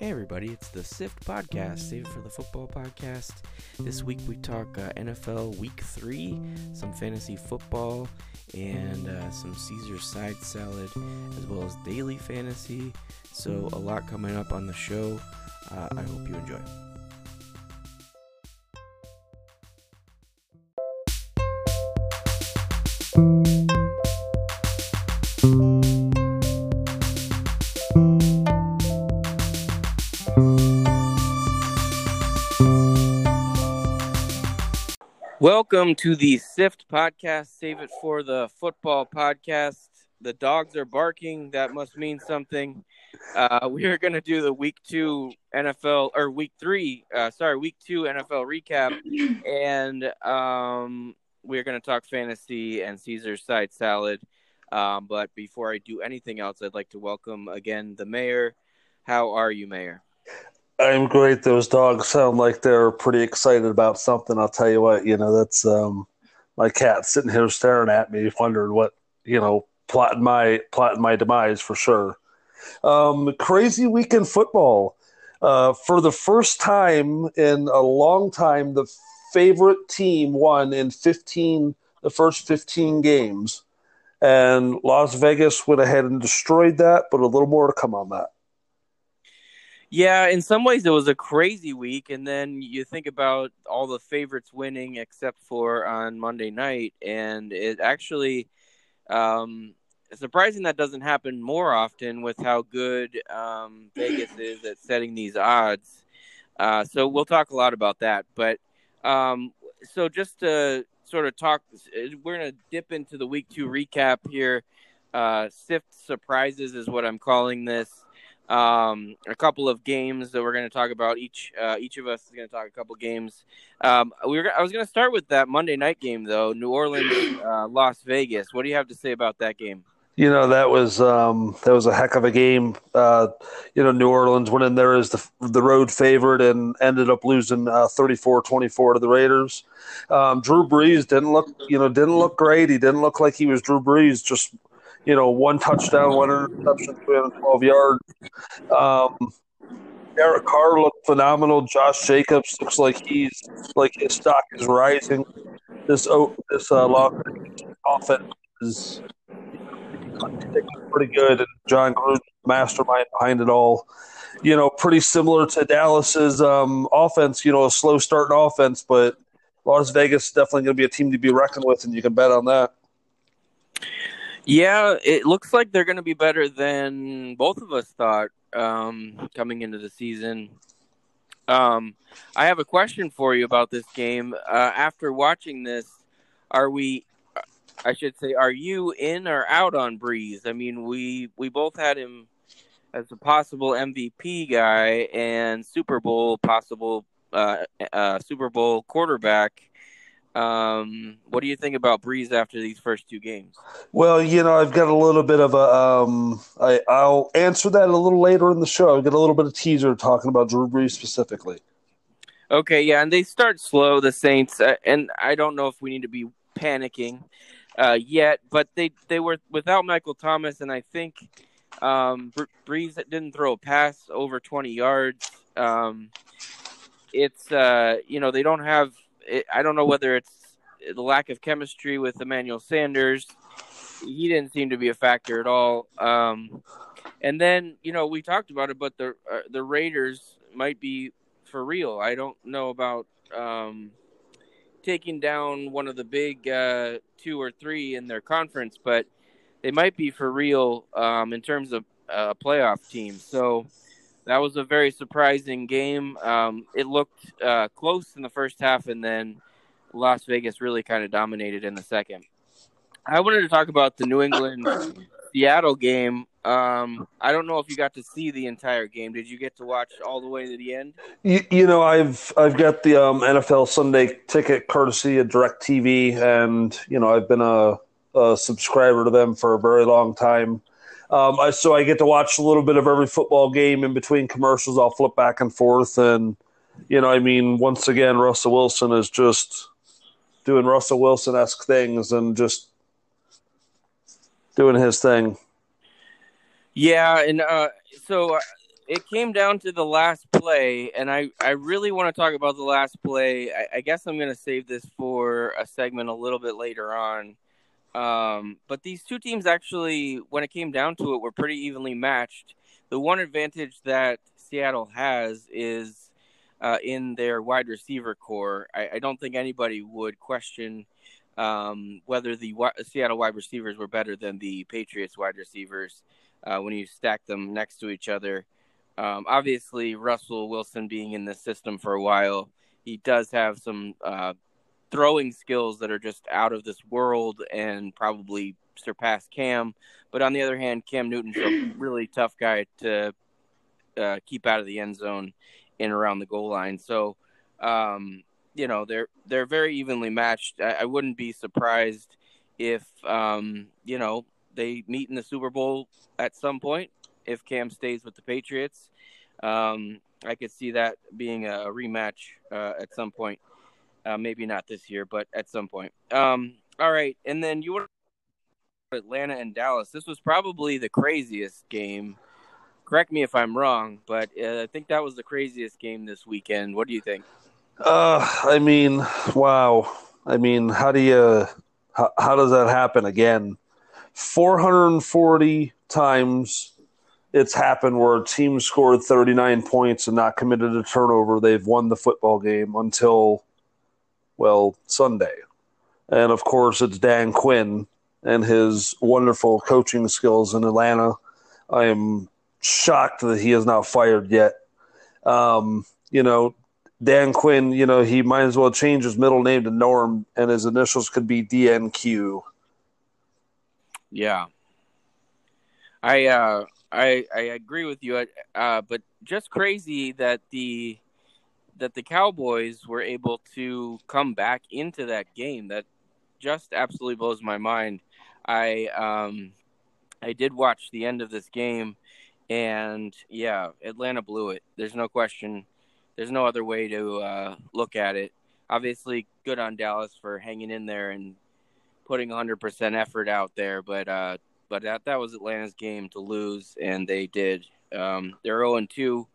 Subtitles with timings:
[0.00, 3.32] Hey everybody, it's the SIFT podcast, Save It for the Football podcast.
[3.80, 6.40] This week we talk uh, NFL Week 3,
[6.72, 8.08] some fantasy football,
[8.54, 10.88] and uh, some Caesar side salad,
[11.36, 12.94] as well as daily fantasy.
[13.34, 15.20] So, a lot coming up on the show.
[15.70, 16.89] Uh, I hope you enjoy.
[35.72, 37.46] Welcome to the SIFT podcast.
[37.58, 39.88] Save it for the football podcast.
[40.20, 41.52] The dogs are barking.
[41.52, 42.82] That must mean something.
[43.36, 47.56] Uh, we are going to do the week two NFL or week three, uh, sorry,
[47.56, 48.98] week two NFL recap.
[49.46, 51.14] And um,
[51.44, 54.20] we're going to talk fantasy and Caesar's side salad.
[54.72, 58.56] Um, but before I do anything else, I'd like to welcome again the mayor.
[59.04, 60.02] How are you, Mayor?
[60.80, 61.42] I'm great.
[61.42, 64.38] Those dogs sound like they're pretty excited about something.
[64.38, 66.06] I'll tell you what, you know, that's um,
[66.56, 71.16] my cat sitting here staring at me, wondering what, you know, plotting my plotting my
[71.16, 72.16] demise for sure.
[72.82, 74.96] Um, crazy weekend football.
[75.42, 78.86] Uh, for the first time in a long time, the
[79.34, 83.64] favorite team won in 15, the first 15 games.
[84.22, 88.08] And Las Vegas went ahead and destroyed that, but a little more to come on
[88.10, 88.28] that.
[89.92, 93.88] Yeah, in some ways it was a crazy week, and then you think about all
[93.88, 98.46] the favorites winning except for on Monday night, and it actually
[99.08, 99.74] um,
[100.14, 105.36] surprising that doesn't happen more often with how good um, Vegas is at setting these
[105.36, 106.04] odds.
[106.56, 108.58] Uh, so we'll talk a lot about that, but
[109.02, 109.52] um,
[109.92, 111.62] so just to sort of talk,
[112.22, 114.62] we're gonna dip into the week two recap here.
[115.12, 117.90] Uh, Sift surprises is what I'm calling this
[118.50, 121.18] um, a couple of games that we're going to talk about.
[121.18, 123.44] Each uh, each of us is going to talk a couple games.
[123.80, 126.70] Um, we were, I was going to start with that Monday night game though, New
[126.70, 128.52] Orleans, uh, Las Vegas.
[128.52, 129.84] What do you have to say about that game?
[130.16, 132.74] You know that was um, that was a heck of a game.
[132.92, 133.28] Uh,
[133.74, 137.24] you know, New Orleans went in there as the the road favorite and ended up
[137.24, 139.64] losing uh, 34-24 to the Raiders.
[140.10, 142.68] Um, Drew Brees didn't look, you know, didn't look great.
[142.68, 144.22] He didn't look like he was Drew Brees.
[144.22, 144.52] Just
[145.04, 148.00] you know, one touchdown, one interception, 312 yards.
[148.76, 149.16] Um,
[150.16, 151.62] Derek Carr looked phenomenal.
[151.62, 153.42] Josh Jacobs looks like he's
[153.76, 155.24] like his stock is rising.
[155.86, 157.22] This oh, this uh, long
[157.88, 159.02] offense is
[160.90, 163.86] pretty good, and Jon Gruden, mastermind behind it all.
[164.42, 167.44] You know, pretty similar to Dallas's um, offense.
[167.44, 169.16] You know, a slow starting offense, but
[169.64, 172.02] Las Vegas is definitely going to be a team to be reckoned with, and you
[172.02, 172.74] can bet on that.
[174.50, 179.28] Yeah, it looks like they're going to be better than both of us thought um,
[179.32, 180.48] coming into the season.
[181.46, 181.94] Um,
[182.34, 184.34] I have a question for you about this game.
[184.34, 185.88] Uh, after watching this,
[186.50, 187.06] are we?
[187.84, 190.40] I should say, are you in or out on Brees?
[190.44, 192.26] I mean, we we both had him
[192.92, 197.58] as a possible MVP guy and Super Bowl possible uh,
[197.92, 199.69] uh, Super Bowl quarterback.
[200.34, 203.56] Um, what do you think about Brees after these first two games?
[203.90, 205.58] Well, you know, I've got a little bit of a.
[205.58, 208.96] Um, I, I'll answer that a little later in the show.
[208.96, 211.58] I've got a little bit of teaser talking about Drew Brees specifically.
[212.50, 215.90] Okay, yeah, and they start slow, the Saints, uh, and I don't know if we
[215.90, 216.26] need to be
[216.58, 217.22] panicking
[217.78, 221.14] uh, yet, but they they were without Michael Thomas, and I think
[221.82, 222.32] um,
[222.66, 225.30] Brees didn't throw a pass over twenty yards.
[225.56, 226.10] Um,
[227.12, 228.92] it's uh, you know they don't have
[229.26, 230.30] it, I don't know whether it's
[230.94, 233.26] the lack of chemistry with Emmanuel Sanders.
[234.04, 235.88] He didn't seem to be a factor at all.
[235.98, 236.62] Um,
[237.20, 241.12] and then you know we talked about it, but the uh, the Raiders might be
[241.44, 241.98] for real.
[241.98, 243.90] I don't know about um,
[244.82, 249.06] taking down one of the big uh, two or three in their conference, but
[249.62, 253.16] they might be for real um, in terms of a playoff team.
[253.18, 253.66] So
[254.26, 256.16] that was a very surprising game.
[256.18, 259.40] Um, it looked uh, close in the first half, and then
[259.92, 262.24] Las Vegas really kind of dominated in the second.
[263.06, 264.66] I wanted to talk about the New England
[265.32, 266.26] Seattle game.
[266.44, 269.12] Um, I don't know if you got to see the entire game.
[269.12, 270.94] Did you get to watch all the way to the end?
[271.22, 276.78] You, you know, I've I've got the um, NFL Sunday ticket courtesy of DirecTV, and
[276.88, 277.76] you know I've been a,
[278.14, 280.62] a subscriber to them for a very long time.
[281.10, 284.28] Um, so I get to watch a little bit of every football game in between
[284.28, 284.78] commercials.
[284.78, 286.36] I'll flip back and forth, and
[286.88, 289.68] you know, I mean, once again, Russell Wilson is just
[290.44, 292.68] doing Russell Wilson esque things and just
[294.54, 295.36] doing his thing.
[296.74, 297.68] Yeah, and uh,
[298.06, 298.40] so uh,
[298.86, 302.56] it came down to the last play, and I, I really want to talk about
[302.56, 303.52] the last play.
[303.52, 306.94] I, I guess I'm going to save this for a segment a little bit later
[306.94, 307.36] on.
[307.94, 311.94] Um, but these two teams actually, when it came down to it, were pretty evenly
[311.94, 312.54] matched.
[312.88, 316.10] The one advantage that Seattle has is
[316.60, 318.68] uh, in their wide receiver core.
[318.74, 320.84] I, I, don't think anybody would question
[321.38, 322.54] um, whether the
[322.84, 326.02] Seattle wide receivers were better than the Patriots wide receivers
[326.44, 328.44] uh, when you stack them next to each other.
[328.98, 332.50] Um, obviously, Russell Wilson being in the system for a while,
[332.84, 334.34] he does have some uh,
[334.90, 339.74] throwing skills that are just out of this world and probably surpass Cam.
[340.10, 343.14] But on the other hand, Cam Newton's a really tough guy to
[343.96, 345.32] uh, keep out of the end zone
[345.78, 346.78] and around the goal line.
[346.78, 347.16] So,
[347.60, 348.22] um,
[348.54, 350.60] you know, they're they're very evenly matched.
[350.60, 352.16] I, I wouldn't be surprised
[352.58, 355.88] if um, you know they meet in the Super Bowl
[356.18, 356.90] at some point
[357.26, 358.90] if Cam stays with the Patriots.
[359.42, 363.38] Um, I could see that being a rematch uh, at some point.
[364.04, 365.92] Uh, maybe not this year, but at some point.
[366.10, 367.86] Um, all right, and then you were
[368.92, 369.90] Atlanta and Dallas.
[369.90, 372.16] This was probably the craziest game.
[372.84, 376.26] Correct me if I'm wrong, but uh, I think that was the craziest game this
[376.26, 376.74] weekend.
[376.74, 377.24] What do you think?
[377.78, 379.04] Uh, I mean,
[379.34, 379.90] wow.
[380.26, 381.46] I mean, how do you
[381.92, 383.56] how, how does that happen again?
[384.14, 386.72] 440 times
[387.32, 391.40] it's happened where a team scored 39 points and not committed a turnover.
[391.40, 393.44] They've won the football game until
[394.40, 395.34] well, Sunday.
[396.08, 397.86] And of course, it's Dan Quinn
[398.22, 401.12] and his wonderful coaching skills in Atlanta.
[401.68, 402.28] I am
[402.62, 404.54] shocked that he is not fired yet.
[405.24, 406.54] Um, you know,
[407.02, 410.50] Dan Quinn, you know, he might as well change his middle name to Norm and
[410.50, 412.42] his initials could be DNQ.
[414.10, 414.46] Yeah.
[416.02, 420.98] I uh I I agree with you uh but just crazy that the
[421.80, 425.68] that the Cowboys were able to come back into that game.
[425.68, 425.84] That
[426.38, 428.00] just absolutely blows my mind.
[428.46, 429.52] I um,
[430.22, 431.96] I did watch the end of this game,
[432.48, 434.62] and yeah, Atlanta blew it.
[434.76, 435.66] There's no question.
[436.16, 438.32] There's no other way to uh, look at it.
[438.68, 441.34] Obviously, good on Dallas for hanging in there and
[442.06, 444.36] putting 100% effort out there, but uh,
[444.68, 447.66] but that that was Atlanta's game to lose, and they did.
[447.94, 449.26] Um, they're 0 2,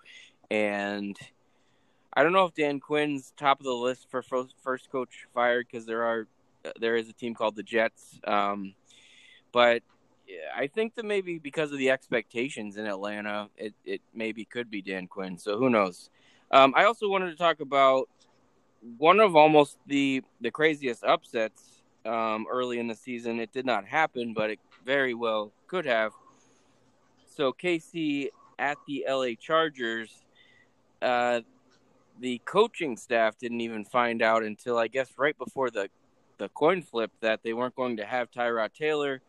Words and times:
and 0.51 1.18
I 2.15 2.23
don't 2.23 2.31
know 2.31 2.45
if 2.45 2.53
Dan 2.53 2.79
Quinn's 2.79 3.33
top 3.35 3.59
of 3.59 3.65
the 3.65 3.73
list 3.73 4.07
for 4.09 4.21
first 4.21 4.89
coach 4.91 5.27
fired 5.33 5.67
because 5.69 5.85
there 5.85 6.03
are 6.03 6.27
there 6.79 6.95
is 6.95 7.09
a 7.09 7.13
team 7.13 7.35
called 7.35 7.56
the 7.56 7.63
Jets, 7.63 8.19
um, 8.25 8.73
but 9.51 9.83
I 10.56 10.67
think 10.67 10.95
that 10.95 11.06
maybe 11.06 11.38
because 11.38 11.71
of 11.71 11.77
the 11.77 11.91
expectations 11.91 12.77
in 12.77 12.85
Atlanta, 12.88 13.50
it, 13.57 13.73
it 13.85 14.01
maybe 14.13 14.45
could 14.45 14.71
be 14.71 14.81
Dan 14.81 15.07
Quinn. 15.07 15.38
So 15.38 15.57
who 15.57 15.69
knows? 15.69 16.09
Um, 16.51 16.73
I 16.75 16.85
also 16.85 17.09
wanted 17.09 17.31
to 17.31 17.35
talk 17.35 17.59
about 17.59 18.09
one 18.97 19.19
of 19.19 19.35
almost 19.35 19.77
the 19.88 20.23
the 20.41 20.51
craziest 20.51 21.03
upsets 21.03 21.83
um, 22.06 22.45
early 22.50 22.79
in 22.79 22.88
the 22.88 22.95
season. 22.95 23.39
It 23.39 23.51
did 23.51 23.65
not 23.65 23.85
happen, 23.85 24.33
but 24.33 24.50
it 24.50 24.59
very 24.85 25.13
well 25.13 25.51
could 25.67 25.85
have. 25.85 26.12
So 27.35 27.51
KC 27.51 28.29
at 28.57 28.77
the 28.88 29.06
LA 29.07 29.35
Chargers. 29.39 30.23
Uh, 31.01 31.41
the 32.19 32.41
coaching 32.45 32.97
staff 32.97 33.38
didn't 33.38 33.62
even 33.62 33.85
find 33.85 34.21
out 34.21 34.44
until 34.44 34.77
I 34.77 34.88
guess 34.88 35.09
right 35.17 35.38
before 35.38 35.69
the 35.69 35.89
the 36.38 36.50
coin 36.50 36.81
flip 36.81 37.12
that 37.21 37.44
they 37.44 37.53
weren't 37.53 37.75
going 37.75 37.97
to 37.97 38.06
have 38.06 38.29
Tyrod 38.29 38.73
Taylor, 38.73 39.21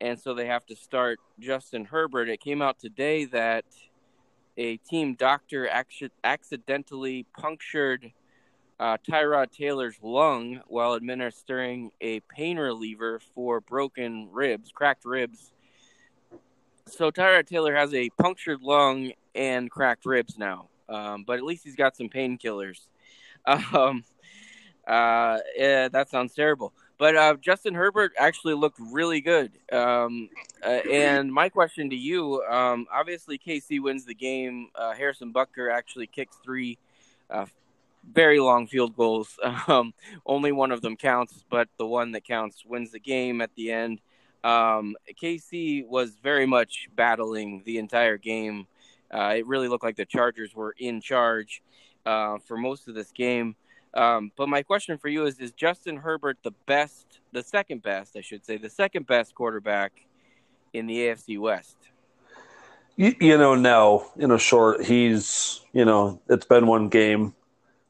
and 0.00 0.18
so 0.18 0.34
they 0.34 0.46
have 0.46 0.64
to 0.66 0.76
start 0.76 1.18
Justin 1.40 1.84
Herbert. 1.84 2.28
It 2.28 2.40
came 2.40 2.62
out 2.62 2.78
today 2.78 3.24
that 3.26 3.64
a 4.56 4.76
team 4.76 5.14
doctor 5.14 5.68
accidentally 6.22 7.26
punctured 7.36 8.12
uh, 8.78 8.98
Tyrod 9.08 9.50
Taylor's 9.50 9.96
lung 10.00 10.60
while 10.68 10.94
administering 10.94 11.90
a 12.00 12.20
pain 12.20 12.56
reliever 12.56 13.20
for 13.34 13.60
broken 13.60 14.28
ribs, 14.30 14.70
cracked 14.72 15.04
ribs. 15.04 15.50
So 16.86 17.10
Tyrod 17.10 17.46
Taylor 17.46 17.74
has 17.74 17.92
a 17.94 18.10
punctured 18.10 18.62
lung 18.62 19.12
and 19.34 19.68
cracked 19.70 20.06
ribs 20.06 20.38
now 20.38 20.68
um, 20.92 21.24
but 21.26 21.38
at 21.38 21.44
least 21.44 21.64
he's 21.64 21.76
got 21.76 21.96
some 21.96 22.08
painkillers. 22.08 22.80
Um, 23.74 24.04
uh, 24.86 25.38
yeah, 25.56 25.88
that 25.88 26.08
sounds 26.10 26.32
terrible. 26.32 26.72
But 26.96 27.16
uh, 27.16 27.34
Justin 27.40 27.74
Herbert 27.74 28.12
actually 28.16 28.54
looked 28.54 28.78
really 28.78 29.20
good. 29.20 29.50
Um, 29.72 30.28
uh, 30.64 30.80
and 30.88 31.32
my 31.32 31.48
question 31.48 31.90
to 31.90 31.96
you 31.96 32.40
um, 32.44 32.86
obviously, 32.92 33.38
KC 33.38 33.80
wins 33.80 34.04
the 34.04 34.14
game. 34.14 34.68
Uh, 34.76 34.92
Harrison 34.92 35.32
Butker 35.32 35.72
actually 35.72 36.06
kicks 36.06 36.36
three 36.44 36.78
uh, 37.30 37.46
very 38.12 38.38
long 38.38 38.66
field 38.66 38.96
goals. 38.96 39.38
Um, 39.68 39.94
only 40.26 40.52
one 40.52 40.70
of 40.70 40.82
them 40.82 40.96
counts, 40.96 41.44
but 41.50 41.68
the 41.78 41.86
one 41.86 42.12
that 42.12 42.24
counts 42.24 42.64
wins 42.64 42.92
the 42.92 43.00
game 43.00 43.40
at 43.40 43.50
the 43.56 43.72
end. 43.72 44.00
Um, 44.44 44.96
KC 45.20 45.86
was 45.86 46.16
very 46.22 46.46
much 46.46 46.88
battling 46.94 47.62
the 47.64 47.78
entire 47.78 48.18
game 48.18 48.66
uh, 49.12 49.34
it 49.36 49.46
really 49.46 49.68
looked 49.68 49.84
like 49.84 49.96
the 49.96 50.04
Chargers 50.04 50.54
were 50.54 50.74
in 50.78 51.00
charge 51.00 51.62
uh, 52.06 52.38
for 52.46 52.56
most 52.56 52.88
of 52.88 52.94
this 52.94 53.12
game. 53.12 53.56
Um, 53.94 54.32
but 54.36 54.48
my 54.48 54.62
question 54.62 54.96
for 54.96 55.08
you 55.08 55.26
is: 55.26 55.38
Is 55.38 55.52
Justin 55.52 55.96
Herbert 55.96 56.38
the 56.42 56.52
best, 56.66 57.20
the 57.32 57.42
second 57.42 57.82
best, 57.82 58.16
I 58.16 58.22
should 58.22 58.44
say, 58.44 58.56
the 58.56 58.70
second 58.70 59.06
best 59.06 59.34
quarterback 59.34 59.92
in 60.72 60.86
the 60.86 60.96
AFC 60.98 61.38
West? 61.38 61.76
You, 62.96 63.14
you 63.20 63.38
know, 63.38 63.54
no. 63.54 64.10
In 64.16 64.30
a 64.30 64.38
short, 64.38 64.84
he's 64.84 65.60
you 65.72 65.84
know, 65.84 66.20
it's 66.28 66.46
been 66.46 66.66
one 66.66 66.88
game. 66.88 67.34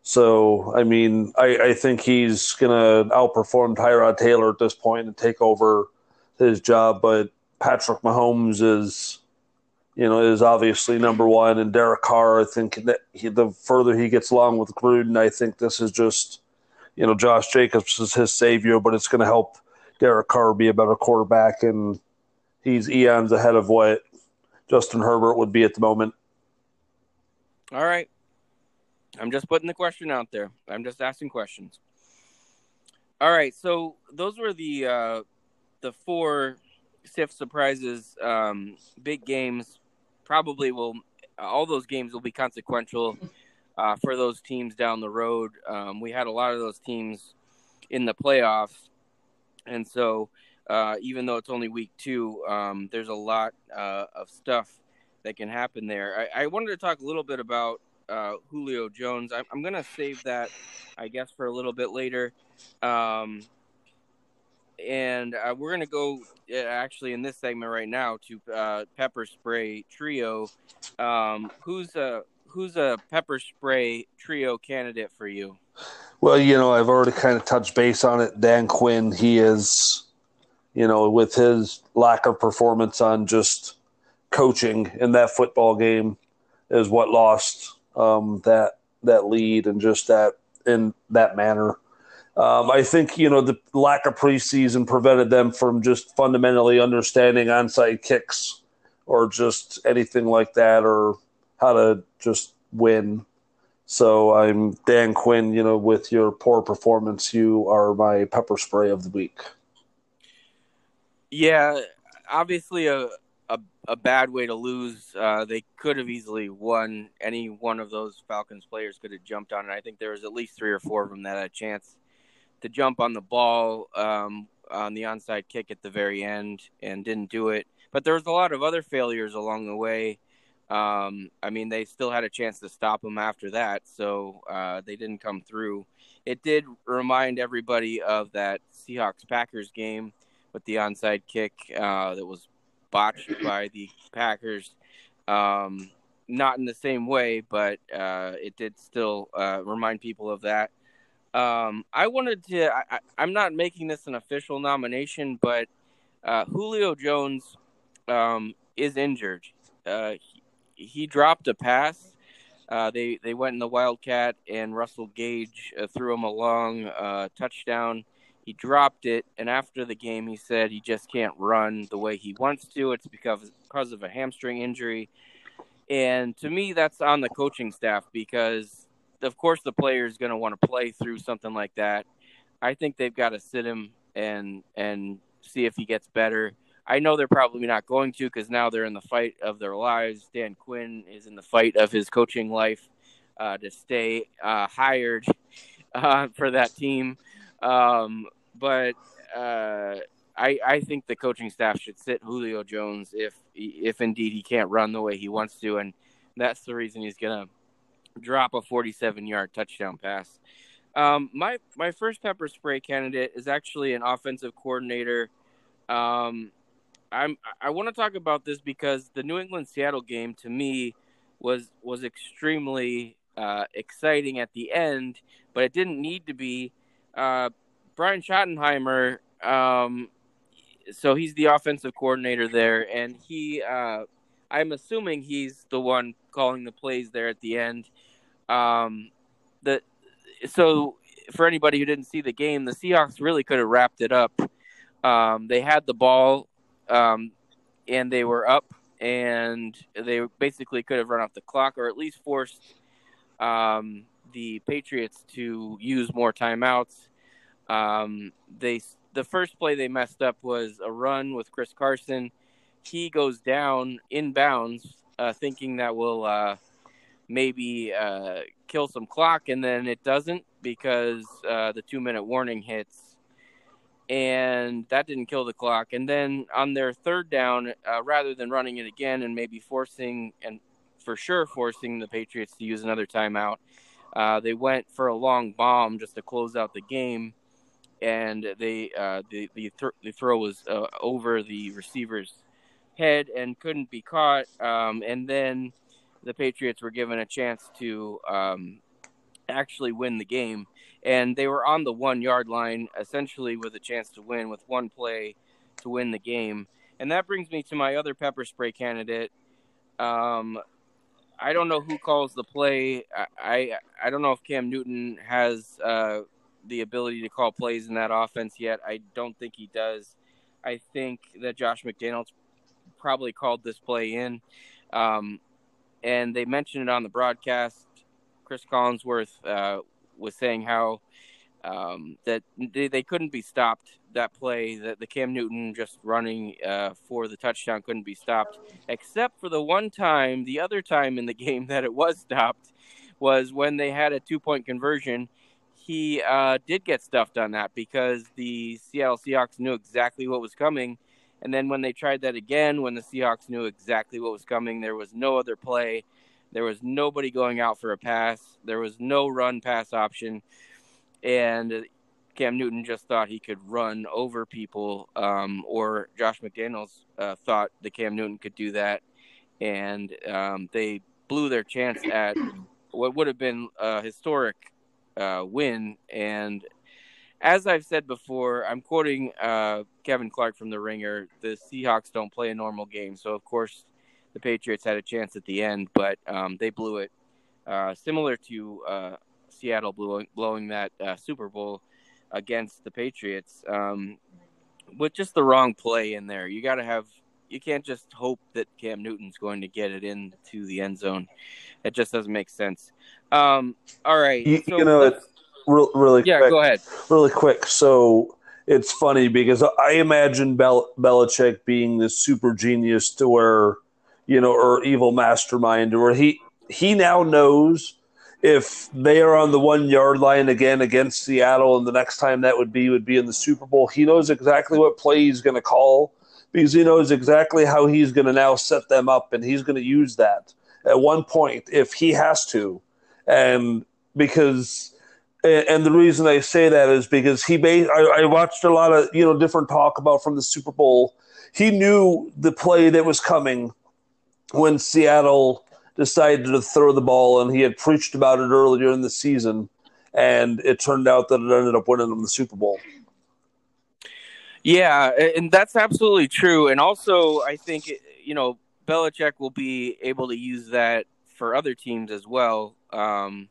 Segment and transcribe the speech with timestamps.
[0.04, 5.16] So, I mean, I, I think he's to outperform Tyrod Taylor at this point and
[5.16, 5.86] take over
[6.38, 7.00] his job.
[7.00, 9.20] But Patrick Mahomes is
[9.94, 11.58] you know, is obviously number one.
[11.58, 15.28] And Derek Carr, I think that he, the further he gets along with Gruden, I
[15.28, 16.40] think this is just,
[16.96, 19.56] you know, Josh Jacobs is his savior, but it's going to help
[19.98, 21.62] Derek Carr be a better quarterback.
[21.62, 22.00] And
[22.62, 24.02] he's eons ahead of what
[24.70, 26.14] Justin Herbert would be at the moment.
[27.70, 28.08] All right.
[29.18, 30.50] I'm just putting the question out there.
[30.68, 31.78] I'm just asking questions.
[33.20, 33.54] All right.
[33.54, 35.22] So those were the, uh,
[35.82, 36.56] the four
[37.04, 39.78] SIFT surprises, um, big games
[40.32, 40.94] probably will
[41.38, 43.18] all those games will be consequential
[43.76, 45.50] uh, for those teams down the road.
[45.68, 47.34] Um, we had a lot of those teams
[47.90, 48.88] in the playoffs,
[49.66, 50.30] and so
[50.70, 54.70] uh, even though it's only week two, um, there's a lot uh, of stuff
[55.22, 56.26] that can happen there.
[56.34, 59.34] I, I, wanted to talk a little bit about uh, Julio Jones.
[59.34, 60.48] I'm, I'm going to save that,
[60.96, 62.32] I guess, for a little bit later.
[62.80, 63.42] Um,
[64.78, 66.20] and uh, we're to go
[66.52, 70.48] uh, actually in this segment right now to uh, pepper spray trio.
[70.98, 75.56] Um, who's a who's a pepper spray trio candidate for you?
[76.20, 78.40] Well, you know, I've already kind of touched base on it.
[78.40, 80.04] Dan Quinn, he is,
[80.74, 83.76] you know, with his lack of performance on just
[84.30, 86.16] coaching in that football game,
[86.70, 90.34] is what lost um, that that lead and just that
[90.66, 91.76] in that manner.
[92.36, 97.48] Um, I think you know the lack of preseason prevented them from just fundamentally understanding
[97.48, 98.62] onside kicks
[99.04, 101.16] or just anything like that, or
[101.58, 103.26] how to just win.
[103.84, 105.52] So I'm Dan Quinn.
[105.52, 109.38] You know, with your poor performance, you are my pepper spray of the week.
[111.30, 111.80] Yeah,
[112.30, 113.08] obviously a
[113.50, 113.58] a,
[113.88, 115.14] a bad way to lose.
[115.14, 117.10] Uh, they could have easily won.
[117.20, 119.72] Any one of those Falcons players could have jumped on it.
[119.72, 121.96] I think there was at least three or four of them that had a chance
[122.62, 127.04] to jump on the ball um, on the onside kick at the very end and
[127.04, 127.66] didn't do it.
[127.92, 130.18] But there was a lot of other failures along the way.
[130.70, 134.80] Um, I mean, they still had a chance to stop them after that, so uh,
[134.86, 135.84] they didn't come through.
[136.24, 140.12] It did remind everybody of that Seahawks Packers game
[140.52, 142.48] with the onside kick uh, that was
[142.90, 144.74] botched by the Packers.
[145.28, 145.90] Um,
[146.28, 150.70] not in the same way, but uh, it did still uh, remind people of that.
[151.34, 152.70] Um, I wanted to.
[152.70, 155.66] I, am not making this an official nomination, but
[156.22, 157.56] uh, Julio Jones
[158.06, 159.46] um, is injured.
[159.86, 160.42] Uh, he,
[160.74, 162.12] he, dropped a pass.
[162.68, 166.86] Uh, they they went in the Wildcat, and Russell Gage uh, threw him a long
[166.86, 168.04] uh, touchdown.
[168.44, 172.16] He dropped it, and after the game, he said he just can't run the way
[172.16, 172.92] he wants to.
[172.92, 175.08] It's because because of a hamstring injury.
[175.88, 178.81] And to me, that's on the coaching staff because
[179.22, 182.06] of course the player is going to want to play through something like that.
[182.60, 186.52] I think they've got to sit him and and see if he gets better.
[186.86, 189.76] I know they're probably not going to because now they're in the fight of their
[189.76, 190.28] lives.
[190.34, 192.88] Dan Quinn is in the fight of his coaching life
[193.38, 195.24] uh, to stay uh, hired
[195.94, 197.18] uh, for that team.
[197.62, 198.26] Um,
[198.56, 198.94] but
[199.34, 199.96] uh,
[200.36, 204.70] I, I think the coaching staff should sit Julio Jones if if indeed he can't
[204.70, 205.92] run the way he wants to, and
[206.36, 207.46] that's the reason he's gonna
[208.20, 210.38] drop a 47 yard touchdown pass.
[210.94, 215.30] Um, my my first pepper spray candidate is actually an offensive coordinator.
[215.88, 216.52] Um,
[217.10, 220.94] I'm I want to talk about this because the New England Seattle game to me
[221.40, 225.20] was was extremely uh, exciting at the end,
[225.54, 226.72] but it didn't need to be.
[227.14, 227.50] Uh,
[227.94, 230.08] Brian Schottenheimer, um,
[230.90, 234.04] so he's the offensive coordinator there, and he uh,
[234.50, 237.88] I'm assuming he's the one calling the plays there at the end.
[238.48, 239.10] Um,
[239.62, 239.82] the
[240.46, 240.96] so
[241.30, 244.32] for anybody who didn't see the game, the Seahawks really could have wrapped it up.
[245.04, 246.48] Um, they had the ball,
[246.88, 247.32] um,
[247.86, 251.96] and they were up, and they basically could have run off the clock or at
[251.96, 252.74] least forced
[253.40, 257.08] um, the Patriots to use more timeouts.
[257.68, 258.80] Um, they
[259.14, 262.32] the first play they messed up was a run with Chris Carson
[262.82, 266.56] he goes down in bounds, uh, thinking that will uh,
[267.28, 272.60] maybe uh, kill some clock, and then it doesn't because uh, the two minute warning
[272.60, 273.14] hits,
[274.08, 275.92] and that didn't kill the clock.
[275.92, 280.32] And then on their third down, uh, rather than running it again and maybe forcing
[280.42, 280.58] and
[280.98, 283.56] for sure forcing the Patriots to use another timeout,
[284.16, 287.32] uh, they went for a long bomb just to close out the game.
[288.00, 288.90] And they
[289.30, 290.64] the the, th- the throw was
[291.00, 292.42] over the receiver's
[292.98, 294.46] head and couldn't be caught.
[294.60, 295.72] Um, and then
[296.22, 298.80] the Patriots were given a chance to um,
[299.48, 300.66] actually win the game.
[301.02, 304.62] And they were on the one yard line, essentially with a chance to win with
[304.68, 305.34] one play
[305.82, 306.68] to win the game.
[307.00, 309.32] And that brings me to my other pepper spray candidate.
[309.98, 310.58] Um,
[311.38, 313.04] I don't know who calls the play.
[313.16, 313.72] I, I,
[314.04, 316.20] I don't know if Cam Newton has uh,
[316.68, 318.78] the ability to call plays in that offense yet.
[318.86, 320.14] I don't think he does.
[320.64, 322.26] I think that Josh McDaniels
[323.02, 324.40] probably called this play in.
[324.92, 325.40] Um,
[326.02, 327.86] and they mentioned it on the broadcast.
[328.44, 329.82] Chris Collinsworth uh,
[330.16, 331.00] was saying how
[331.64, 333.98] um, that they, they couldn't be stopped.
[334.14, 338.58] That play, that the Cam Newton just running uh, for the touchdown couldn't be stopped,
[338.86, 342.72] except for the one time, the other time in the game that it was stopped
[343.18, 345.28] was when they had a two point conversion.
[345.74, 350.54] He uh, did get stuffed on that because the Seattle Seahawks knew exactly what was
[350.54, 350.98] coming.
[351.42, 354.80] And then when they tried that again, when the Seahawks knew exactly what was coming,
[354.80, 356.04] there was no other play.
[356.52, 358.40] There was nobody going out for a pass.
[358.64, 360.42] There was no run pass option
[361.22, 361.84] and
[362.34, 367.70] Cam Newton just thought he could run over people, um, or Josh McDaniels uh, thought
[367.82, 369.02] that Cam Newton could do that,
[369.60, 372.36] and um, they blew their chance at
[372.90, 374.56] what would have been a historic
[375.16, 375.96] uh, win.
[376.12, 376.64] And
[377.42, 381.26] as I've said before, I'm quoting uh, Kevin Clark from The Ringer.
[381.40, 383.84] The Seahawks don't play a normal game, so of course
[384.32, 387.10] the Patriots had a chance at the end, but um, they blew it.
[387.66, 389.16] Uh, similar to uh,
[389.50, 391.82] Seattle blowing blowing that uh, Super Bowl
[392.30, 394.18] against the Patriots um,
[394.98, 396.48] with just the wrong play in there.
[396.48, 397.06] You got to have
[397.48, 401.28] you can't just hope that Cam Newton's going to get it into the end zone.
[401.84, 402.92] It just doesn't make sense.
[403.30, 405.26] Um, all right, you, so you know, it's
[405.66, 406.38] really yeah.
[406.38, 407.66] Quick, go ahead, really quick.
[407.66, 413.76] So it's funny because I imagine Bel- Belichick being this super genius to where
[414.26, 417.94] you know, or evil mastermind, where he he now knows
[418.42, 422.40] if they are on the one yard line again against Seattle, and the next time
[422.42, 425.40] that would be would be in the Super Bowl, he knows exactly what play he's
[425.40, 426.12] going to call
[426.52, 429.76] because he knows exactly how he's going to now set them up, and he's going
[429.76, 430.54] to use that
[430.86, 432.80] at one point if he has to,
[433.26, 433.84] and
[434.16, 434.91] because.
[435.44, 437.88] And the reason I say that is because he made.
[437.88, 441.14] I, I watched a lot of you know different talk about from the Super Bowl.
[441.52, 443.72] He knew the play that was coming
[444.52, 445.64] when Seattle
[445.96, 449.68] decided to throw the ball, and he had preached about it earlier in the season,
[450.14, 452.78] and it turned out that it ended up winning them the Super Bowl.
[454.62, 456.68] Yeah, and that's absolutely true.
[456.68, 457.90] And also, I think
[458.22, 463.48] you know Belichick will be able to use that for other teams as well, um,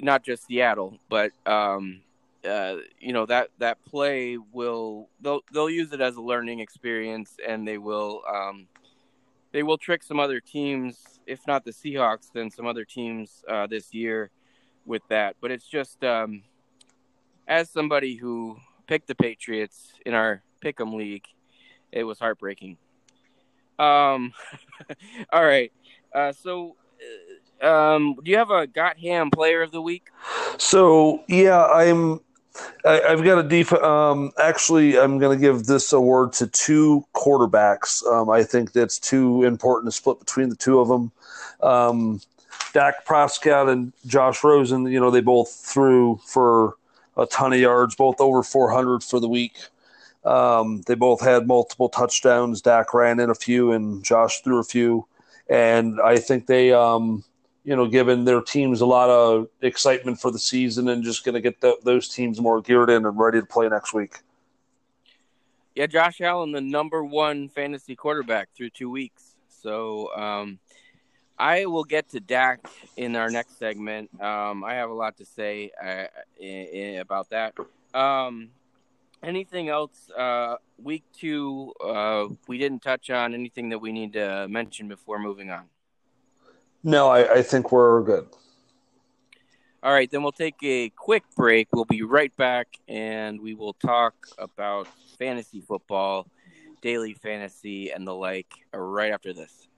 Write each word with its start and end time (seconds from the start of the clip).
not 0.00 0.24
just 0.24 0.46
Seattle, 0.46 0.98
but 1.08 1.32
um, 1.46 2.00
uh, 2.48 2.76
you 2.98 3.12
know 3.12 3.26
that 3.26 3.48
that 3.58 3.82
play 3.84 4.38
will 4.52 5.08
they'll 5.20 5.40
they'll 5.52 5.70
use 5.70 5.92
it 5.92 6.00
as 6.00 6.16
a 6.16 6.22
learning 6.22 6.60
experience, 6.60 7.36
and 7.46 7.66
they 7.66 7.78
will 7.78 8.22
um, 8.28 8.66
they 9.52 9.62
will 9.62 9.78
trick 9.78 10.02
some 10.02 10.20
other 10.20 10.40
teams, 10.40 11.20
if 11.26 11.46
not 11.46 11.64
the 11.64 11.72
Seahawks, 11.72 12.30
then 12.32 12.50
some 12.50 12.66
other 12.66 12.84
teams 12.84 13.44
uh, 13.48 13.66
this 13.66 13.92
year 13.92 14.30
with 14.86 15.02
that. 15.08 15.36
But 15.40 15.50
it's 15.50 15.66
just 15.66 16.02
um, 16.04 16.42
as 17.48 17.68
somebody 17.68 18.16
who 18.16 18.56
picked 18.86 19.08
the 19.08 19.14
Patriots 19.14 19.92
in 20.06 20.14
our 20.14 20.42
Pick'em 20.64 20.94
league, 20.94 21.26
it 21.92 22.04
was 22.04 22.18
heartbreaking. 22.18 22.76
Um, 23.78 24.32
all 25.32 25.44
right. 25.44 25.72
Uh, 26.14 26.32
so, 26.32 26.76
uh, 27.00 27.39
um, 27.62 28.16
do 28.22 28.30
you 28.30 28.36
have 28.36 28.50
a 28.50 28.66
Got 28.66 28.98
Ham 28.98 29.30
Player 29.30 29.62
of 29.62 29.72
the 29.72 29.82
Week? 29.82 30.08
So 30.58 31.22
yeah, 31.28 31.66
I'm 31.66 32.20
I, 32.84 33.00
have 33.08 33.24
got 33.24 33.38
a 33.38 33.42
def. 33.42 33.72
Um, 33.72 34.32
actually, 34.42 34.98
I'm 34.98 35.18
going 35.18 35.38
to 35.38 35.40
give 35.40 35.66
this 35.66 35.92
award 35.92 36.32
to 36.34 36.46
two 36.46 37.04
quarterbacks. 37.14 38.04
Um, 38.06 38.30
I 38.30 38.42
think 38.42 38.72
that's 38.72 38.98
too 38.98 39.44
important 39.44 39.92
to 39.92 39.96
split 39.96 40.18
between 40.18 40.48
the 40.48 40.56
two 40.56 40.80
of 40.80 40.88
them. 40.88 41.12
Um, 41.62 42.20
Dak 42.72 43.04
Prescott 43.04 43.68
and 43.68 43.92
Josh 44.06 44.42
Rosen. 44.42 44.86
You 44.86 45.00
know, 45.00 45.10
they 45.10 45.20
both 45.20 45.52
threw 45.52 46.20
for 46.24 46.74
a 47.16 47.26
ton 47.26 47.52
of 47.52 47.60
yards, 47.60 47.94
both 47.94 48.20
over 48.20 48.42
400 48.42 49.02
for 49.02 49.20
the 49.20 49.28
week. 49.28 49.56
Um, 50.24 50.82
they 50.86 50.94
both 50.94 51.20
had 51.20 51.46
multiple 51.46 51.88
touchdowns. 51.88 52.60
Dak 52.60 52.92
ran 52.94 53.20
in 53.20 53.30
a 53.30 53.34
few, 53.34 53.72
and 53.72 54.04
Josh 54.04 54.40
threw 54.40 54.58
a 54.58 54.64
few. 54.64 55.06
And 55.48 56.00
I 56.00 56.18
think 56.18 56.46
they 56.46 56.72
um, 56.72 57.24
you 57.64 57.76
know, 57.76 57.86
given 57.86 58.24
their 58.24 58.40
teams 58.40 58.80
a 58.80 58.86
lot 58.86 59.10
of 59.10 59.48
excitement 59.60 60.20
for 60.20 60.30
the 60.30 60.38
season 60.38 60.88
and 60.88 61.04
just 61.04 61.24
going 61.24 61.34
to 61.34 61.40
get 61.40 61.60
the, 61.60 61.76
those 61.82 62.08
teams 62.08 62.40
more 62.40 62.60
geared 62.60 62.90
in 62.90 63.04
and 63.04 63.18
ready 63.18 63.40
to 63.40 63.46
play 63.46 63.68
next 63.68 63.92
week. 63.92 64.18
Yeah, 65.74 65.86
Josh 65.86 66.20
Allen, 66.20 66.52
the 66.52 66.60
number 66.60 67.04
one 67.04 67.48
fantasy 67.48 67.94
quarterback 67.94 68.48
through 68.54 68.70
two 68.70 68.90
weeks. 68.90 69.34
So 69.48 70.14
um, 70.14 70.58
I 71.38 71.66
will 71.66 71.84
get 71.84 72.08
to 72.10 72.20
Dak 72.20 72.66
in 72.96 73.14
our 73.14 73.30
next 73.30 73.58
segment. 73.58 74.10
Um, 74.20 74.64
I 74.64 74.74
have 74.74 74.90
a 74.90 74.94
lot 74.94 75.16
to 75.18 75.24
say 75.24 75.70
uh, 75.82 76.06
in, 76.38 76.66
in, 76.66 77.00
about 77.00 77.30
that. 77.30 77.54
Um, 77.94 78.48
anything 79.22 79.68
else? 79.68 80.10
Uh, 80.10 80.56
week 80.82 81.04
two, 81.16 81.72
uh, 81.84 82.26
we 82.48 82.58
didn't 82.58 82.82
touch 82.82 83.10
on 83.10 83.34
anything 83.34 83.68
that 83.68 83.78
we 83.78 83.92
need 83.92 84.14
to 84.14 84.48
mention 84.48 84.88
before 84.88 85.18
moving 85.18 85.50
on. 85.50 85.64
No, 86.82 87.08
I, 87.08 87.34
I 87.34 87.42
think 87.42 87.72
we're 87.72 88.02
good. 88.02 88.26
All 89.82 89.92
right, 89.92 90.10
then 90.10 90.22
we'll 90.22 90.32
take 90.32 90.56
a 90.62 90.90
quick 90.90 91.24
break. 91.36 91.68
We'll 91.72 91.84
be 91.84 92.02
right 92.02 92.34
back 92.36 92.68
and 92.88 93.40
we 93.40 93.54
will 93.54 93.74
talk 93.74 94.14
about 94.38 94.88
fantasy 95.18 95.60
football, 95.60 96.26
daily 96.82 97.14
fantasy, 97.14 97.90
and 97.90 98.06
the 98.06 98.14
like 98.14 98.52
right 98.74 99.12
after 99.12 99.32
this. 99.32 99.68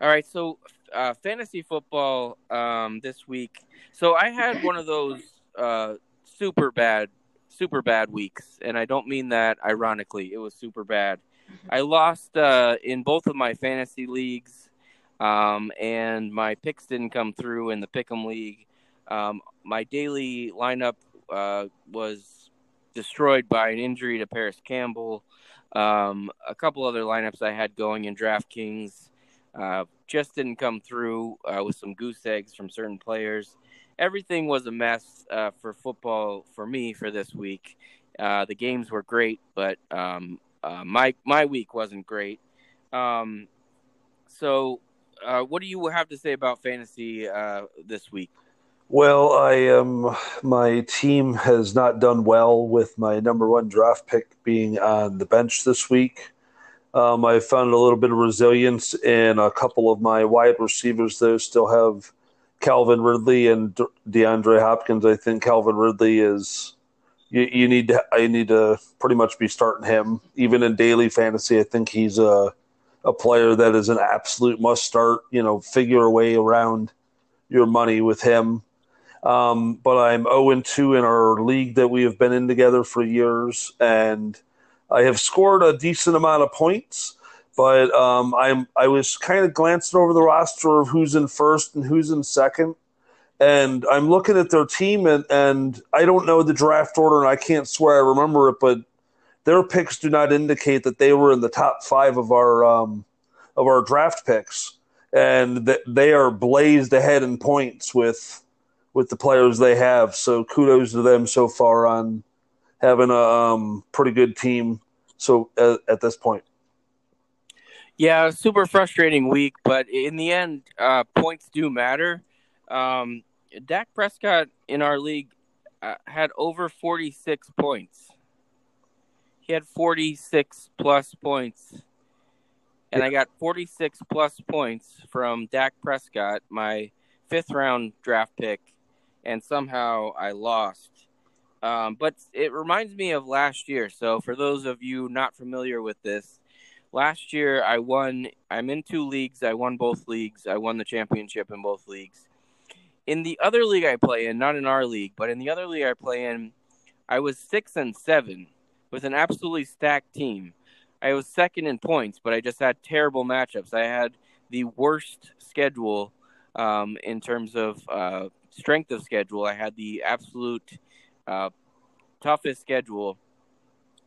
All 0.00 0.08
right, 0.08 0.26
so 0.26 0.58
uh, 0.94 1.14
fantasy 1.14 1.62
football 1.62 2.38
um, 2.50 3.00
this 3.00 3.26
week. 3.26 3.62
So 3.92 4.14
I 4.14 4.30
had 4.30 4.62
one 4.62 4.76
of 4.76 4.86
those 4.86 5.20
uh, 5.58 5.94
super 6.24 6.70
bad, 6.70 7.08
super 7.48 7.82
bad 7.82 8.10
weeks, 8.10 8.58
and 8.62 8.78
I 8.78 8.84
don't 8.84 9.06
mean 9.06 9.30
that 9.30 9.58
ironically. 9.64 10.32
It 10.32 10.38
was 10.38 10.54
super 10.54 10.84
bad. 10.84 11.18
Mm-hmm. 11.18 11.68
I 11.70 11.80
lost 11.80 12.36
uh, 12.36 12.76
in 12.82 13.02
both 13.02 13.26
of 13.26 13.36
my 13.36 13.54
fantasy 13.54 14.06
leagues, 14.06 14.70
um, 15.18 15.70
and 15.80 16.32
my 16.32 16.54
picks 16.54 16.86
didn't 16.86 17.10
come 17.10 17.32
through 17.32 17.70
in 17.70 17.80
the 17.80 17.86
Pick'em 17.86 18.24
league. 18.24 18.66
Um, 19.08 19.40
my 19.64 19.84
daily 19.84 20.52
lineup 20.56 20.94
uh, 21.30 21.66
was 21.90 22.50
destroyed 22.94 23.48
by 23.48 23.70
an 23.70 23.78
injury 23.78 24.18
to 24.18 24.26
Parris 24.26 24.60
Campbell. 24.64 25.24
Um, 25.72 26.30
a 26.48 26.54
couple 26.54 26.84
other 26.84 27.02
lineups 27.02 27.42
I 27.42 27.52
had 27.52 27.76
going 27.76 28.04
in 28.06 28.16
DraftKings 28.16 29.08
uh, 29.54 29.84
just 30.10 30.34
didn't 30.34 30.56
come 30.56 30.80
through 30.80 31.38
uh, 31.44 31.62
with 31.64 31.76
some 31.76 31.94
goose 31.94 32.26
eggs 32.26 32.52
from 32.52 32.68
certain 32.68 32.98
players. 32.98 33.56
Everything 33.98 34.46
was 34.46 34.66
a 34.66 34.72
mess 34.72 35.24
uh, 35.30 35.52
for 35.62 35.72
football 35.72 36.44
for 36.54 36.66
me 36.66 36.92
for 36.92 37.10
this 37.10 37.32
week. 37.32 37.76
Uh, 38.18 38.44
the 38.44 38.54
games 38.54 38.90
were 38.90 39.02
great, 39.02 39.40
but 39.54 39.78
um, 39.90 40.40
uh, 40.64 40.82
my 40.84 41.14
my 41.24 41.44
week 41.44 41.74
wasn't 41.74 42.04
great. 42.06 42.40
Um, 42.92 43.46
so, 44.26 44.80
uh, 45.24 45.42
what 45.42 45.62
do 45.62 45.68
you 45.68 45.86
have 45.86 46.08
to 46.08 46.18
say 46.18 46.32
about 46.32 46.60
fantasy 46.60 47.28
this 47.86 48.10
week? 48.10 48.30
Well, 48.88 49.32
I 49.32 49.52
am. 49.52 50.16
My 50.42 50.80
team 50.80 51.34
has 51.34 51.76
not 51.76 52.00
done 52.00 52.24
well 52.24 52.66
with 52.66 52.98
my 52.98 53.20
number 53.20 53.48
one 53.48 53.68
draft 53.68 54.08
pick 54.08 54.42
being 54.42 54.80
on 54.80 55.18
the 55.18 55.26
bench 55.26 55.62
this 55.62 55.88
week. 55.88 56.32
Um, 56.92 57.24
I 57.24 57.38
found 57.40 57.72
a 57.72 57.76
little 57.78 57.98
bit 57.98 58.10
of 58.10 58.16
resilience 58.16 58.94
in 58.94 59.38
a 59.38 59.50
couple 59.50 59.92
of 59.92 60.00
my 60.00 60.24
wide 60.24 60.56
receivers, 60.58 61.18
though. 61.18 61.38
Still 61.38 61.68
have 61.68 62.10
Calvin 62.60 63.00
Ridley 63.00 63.48
and 63.48 63.74
DeAndre 64.08 64.60
Hopkins. 64.60 65.04
I 65.04 65.16
think 65.16 65.42
Calvin 65.42 65.76
Ridley 65.76 66.20
is. 66.20 66.74
You, 67.28 67.48
you 67.52 67.68
need 67.68 67.88
to. 67.88 68.02
I 68.12 68.26
need 68.26 68.48
to 68.48 68.78
pretty 68.98 69.14
much 69.14 69.38
be 69.38 69.46
starting 69.46 69.86
him, 69.86 70.20
even 70.34 70.62
in 70.62 70.74
daily 70.74 71.08
fantasy. 71.08 71.60
I 71.60 71.62
think 71.62 71.88
he's 71.88 72.18
a 72.18 72.52
a 73.04 73.12
player 73.12 73.54
that 73.54 73.74
is 73.74 73.88
an 73.88 73.98
absolute 73.98 74.60
must 74.60 74.84
start. 74.84 75.20
You 75.30 75.42
know, 75.42 75.60
figure 75.60 76.02
a 76.02 76.10
way 76.10 76.34
around 76.34 76.92
your 77.48 77.66
money 77.66 78.00
with 78.00 78.20
him. 78.22 78.62
Um, 79.22 79.74
but 79.74 79.98
I'm 79.98 80.24
0 80.24 80.62
2 80.62 80.94
in 80.94 81.04
our 81.04 81.40
league 81.40 81.74
that 81.74 81.88
we 81.88 82.02
have 82.04 82.18
been 82.18 82.32
in 82.32 82.48
together 82.48 82.82
for 82.84 83.02
years, 83.02 83.72
and 83.78 84.40
I 84.90 85.02
have 85.02 85.20
scored 85.20 85.62
a 85.62 85.76
decent 85.76 86.16
amount 86.16 86.42
of 86.42 86.52
points. 86.52 87.16
But 87.56 87.92
um, 87.92 88.34
I'm 88.36 88.68
I 88.76 88.86
was 88.86 89.16
kind 89.16 89.44
of 89.44 89.52
glancing 89.52 90.00
over 90.00 90.14
the 90.14 90.22
roster 90.22 90.80
of 90.80 90.88
who's 90.88 91.14
in 91.14 91.28
first 91.28 91.74
and 91.74 91.84
who's 91.84 92.10
in 92.10 92.22
second, 92.22 92.74
and 93.38 93.84
I'm 93.90 94.08
looking 94.08 94.38
at 94.38 94.50
their 94.50 94.64
team, 94.64 95.06
and, 95.06 95.24
and 95.28 95.78
I 95.92 96.04
don't 96.04 96.26
know 96.26 96.42
the 96.42 96.54
draft 96.54 96.96
order, 96.96 97.20
and 97.20 97.28
I 97.28 97.36
can't 97.36 97.68
swear 97.68 97.96
I 97.96 98.08
remember 98.08 98.48
it, 98.48 98.56
but 98.60 98.78
their 99.44 99.62
picks 99.62 99.98
do 99.98 100.08
not 100.08 100.32
indicate 100.32 100.84
that 100.84 100.98
they 100.98 101.12
were 101.12 101.32
in 101.32 101.40
the 101.40 101.50
top 101.50 101.82
five 101.82 102.16
of 102.16 102.30
our 102.32 102.64
um, 102.64 103.04
of 103.56 103.66
our 103.66 103.82
draft 103.82 104.24
picks, 104.24 104.78
and 105.12 105.66
that 105.66 105.80
they 105.86 106.12
are 106.12 106.30
blazed 106.30 106.92
ahead 106.92 107.22
in 107.22 107.36
points 107.36 107.94
with 107.94 108.42
with 108.94 109.10
the 109.10 109.16
players 109.16 109.58
they 109.58 109.74
have. 109.74 110.14
So 110.14 110.44
kudos 110.44 110.92
to 110.92 111.02
them 111.02 111.26
so 111.26 111.48
far 111.48 111.86
on 111.86 112.22
having 112.80 113.10
a 113.10 113.14
um, 113.14 113.84
pretty 113.92 114.12
good 114.12 114.36
team. 114.36 114.80
So 115.16 115.50
uh, 115.58 115.76
at 115.88 116.00
this 116.00 116.16
point, 116.16 116.44
yeah, 117.98 118.30
super 118.30 118.64
frustrating 118.64 119.28
week, 119.28 119.54
but 119.64 119.88
in 119.90 120.16
the 120.16 120.32
end, 120.32 120.62
uh, 120.78 121.04
points 121.14 121.50
do 121.52 121.68
matter. 121.68 122.22
Um, 122.68 123.22
Dak 123.66 123.88
Prescott 123.94 124.48
in 124.68 124.80
our 124.80 124.98
league 124.98 125.28
uh, 125.82 125.96
had 126.06 126.30
over 126.38 126.68
forty 126.68 127.10
six 127.10 127.50
points. 127.58 128.08
He 129.40 129.52
had 129.52 129.66
forty 129.66 130.14
six 130.14 130.70
plus 130.78 131.14
points. 131.14 131.82
And 132.92 133.04
I 133.04 133.10
got 133.10 133.28
46 133.38 134.00
plus 134.10 134.40
points 134.50 135.00
from 135.10 135.46
Dak 135.52 135.74
Prescott, 135.80 136.42
my 136.50 136.90
fifth 137.28 137.52
round 137.52 137.92
draft 138.02 138.32
pick 138.36 138.60
and 139.24 139.42
somehow 139.42 140.12
I 140.18 140.32
lost. 140.32 140.99
Um, 141.62 141.94
but 141.94 142.14
it 142.32 142.52
reminds 142.52 142.94
me 142.94 143.10
of 143.12 143.26
last 143.26 143.68
year. 143.68 143.90
So 143.90 144.20
for 144.20 144.34
those 144.34 144.64
of 144.64 144.82
you 144.82 145.08
not 145.08 145.34
familiar 145.34 145.82
with 145.82 146.00
this, 146.02 146.38
last 146.92 147.32
year 147.32 147.62
I 147.62 147.78
won. 147.78 148.28
I'm 148.50 148.70
in 148.70 148.82
two 148.82 149.06
leagues. 149.06 149.42
I 149.42 149.54
won 149.54 149.76
both 149.76 150.08
leagues. 150.08 150.46
I 150.46 150.56
won 150.56 150.78
the 150.78 150.84
championship 150.84 151.50
in 151.50 151.62
both 151.62 151.86
leagues. 151.86 152.26
In 153.06 153.22
the 153.22 153.38
other 153.42 153.64
league 153.64 153.84
I 153.84 153.96
play 153.96 154.26
in, 154.26 154.38
not 154.38 154.56
in 154.56 154.66
our 154.66 154.86
league, 154.86 155.12
but 155.16 155.30
in 155.30 155.38
the 155.38 155.50
other 155.50 155.66
league 155.66 155.84
I 155.84 155.94
play 155.94 156.26
in, 156.26 156.52
I 157.08 157.18
was 157.20 157.38
six 157.38 157.76
and 157.76 157.96
seven 157.96 158.46
with 158.90 159.04
an 159.04 159.14
absolutely 159.14 159.64
stacked 159.64 160.14
team. 160.14 160.54
I 161.02 161.14
was 161.14 161.26
second 161.26 161.66
in 161.66 161.78
points, 161.78 162.20
but 162.22 162.32
I 162.32 162.40
just 162.40 162.60
had 162.60 162.82
terrible 162.82 163.24
matchups. 163.24 163.72
I 163.74 163.86
had 163.86 164.12
the 164.50 164.64
worst 164.64 165.32
schedule 165.38 166.12
um, 166.54 166.96
in 167.02 167.20
terms 167.20 167.56
of 167.56 167.82
uh, 167.88 168.28
strength 168.50 168.90
of 168.90 169.02
schedule. 169.02 169.44
I 169.44 169.54
had 169.54 169.76
the 169.76 170.02
absolute 170.04 170.78
uh, 171.30 171.50
toughest 172.20 172.60
schedule, 172.60 173.16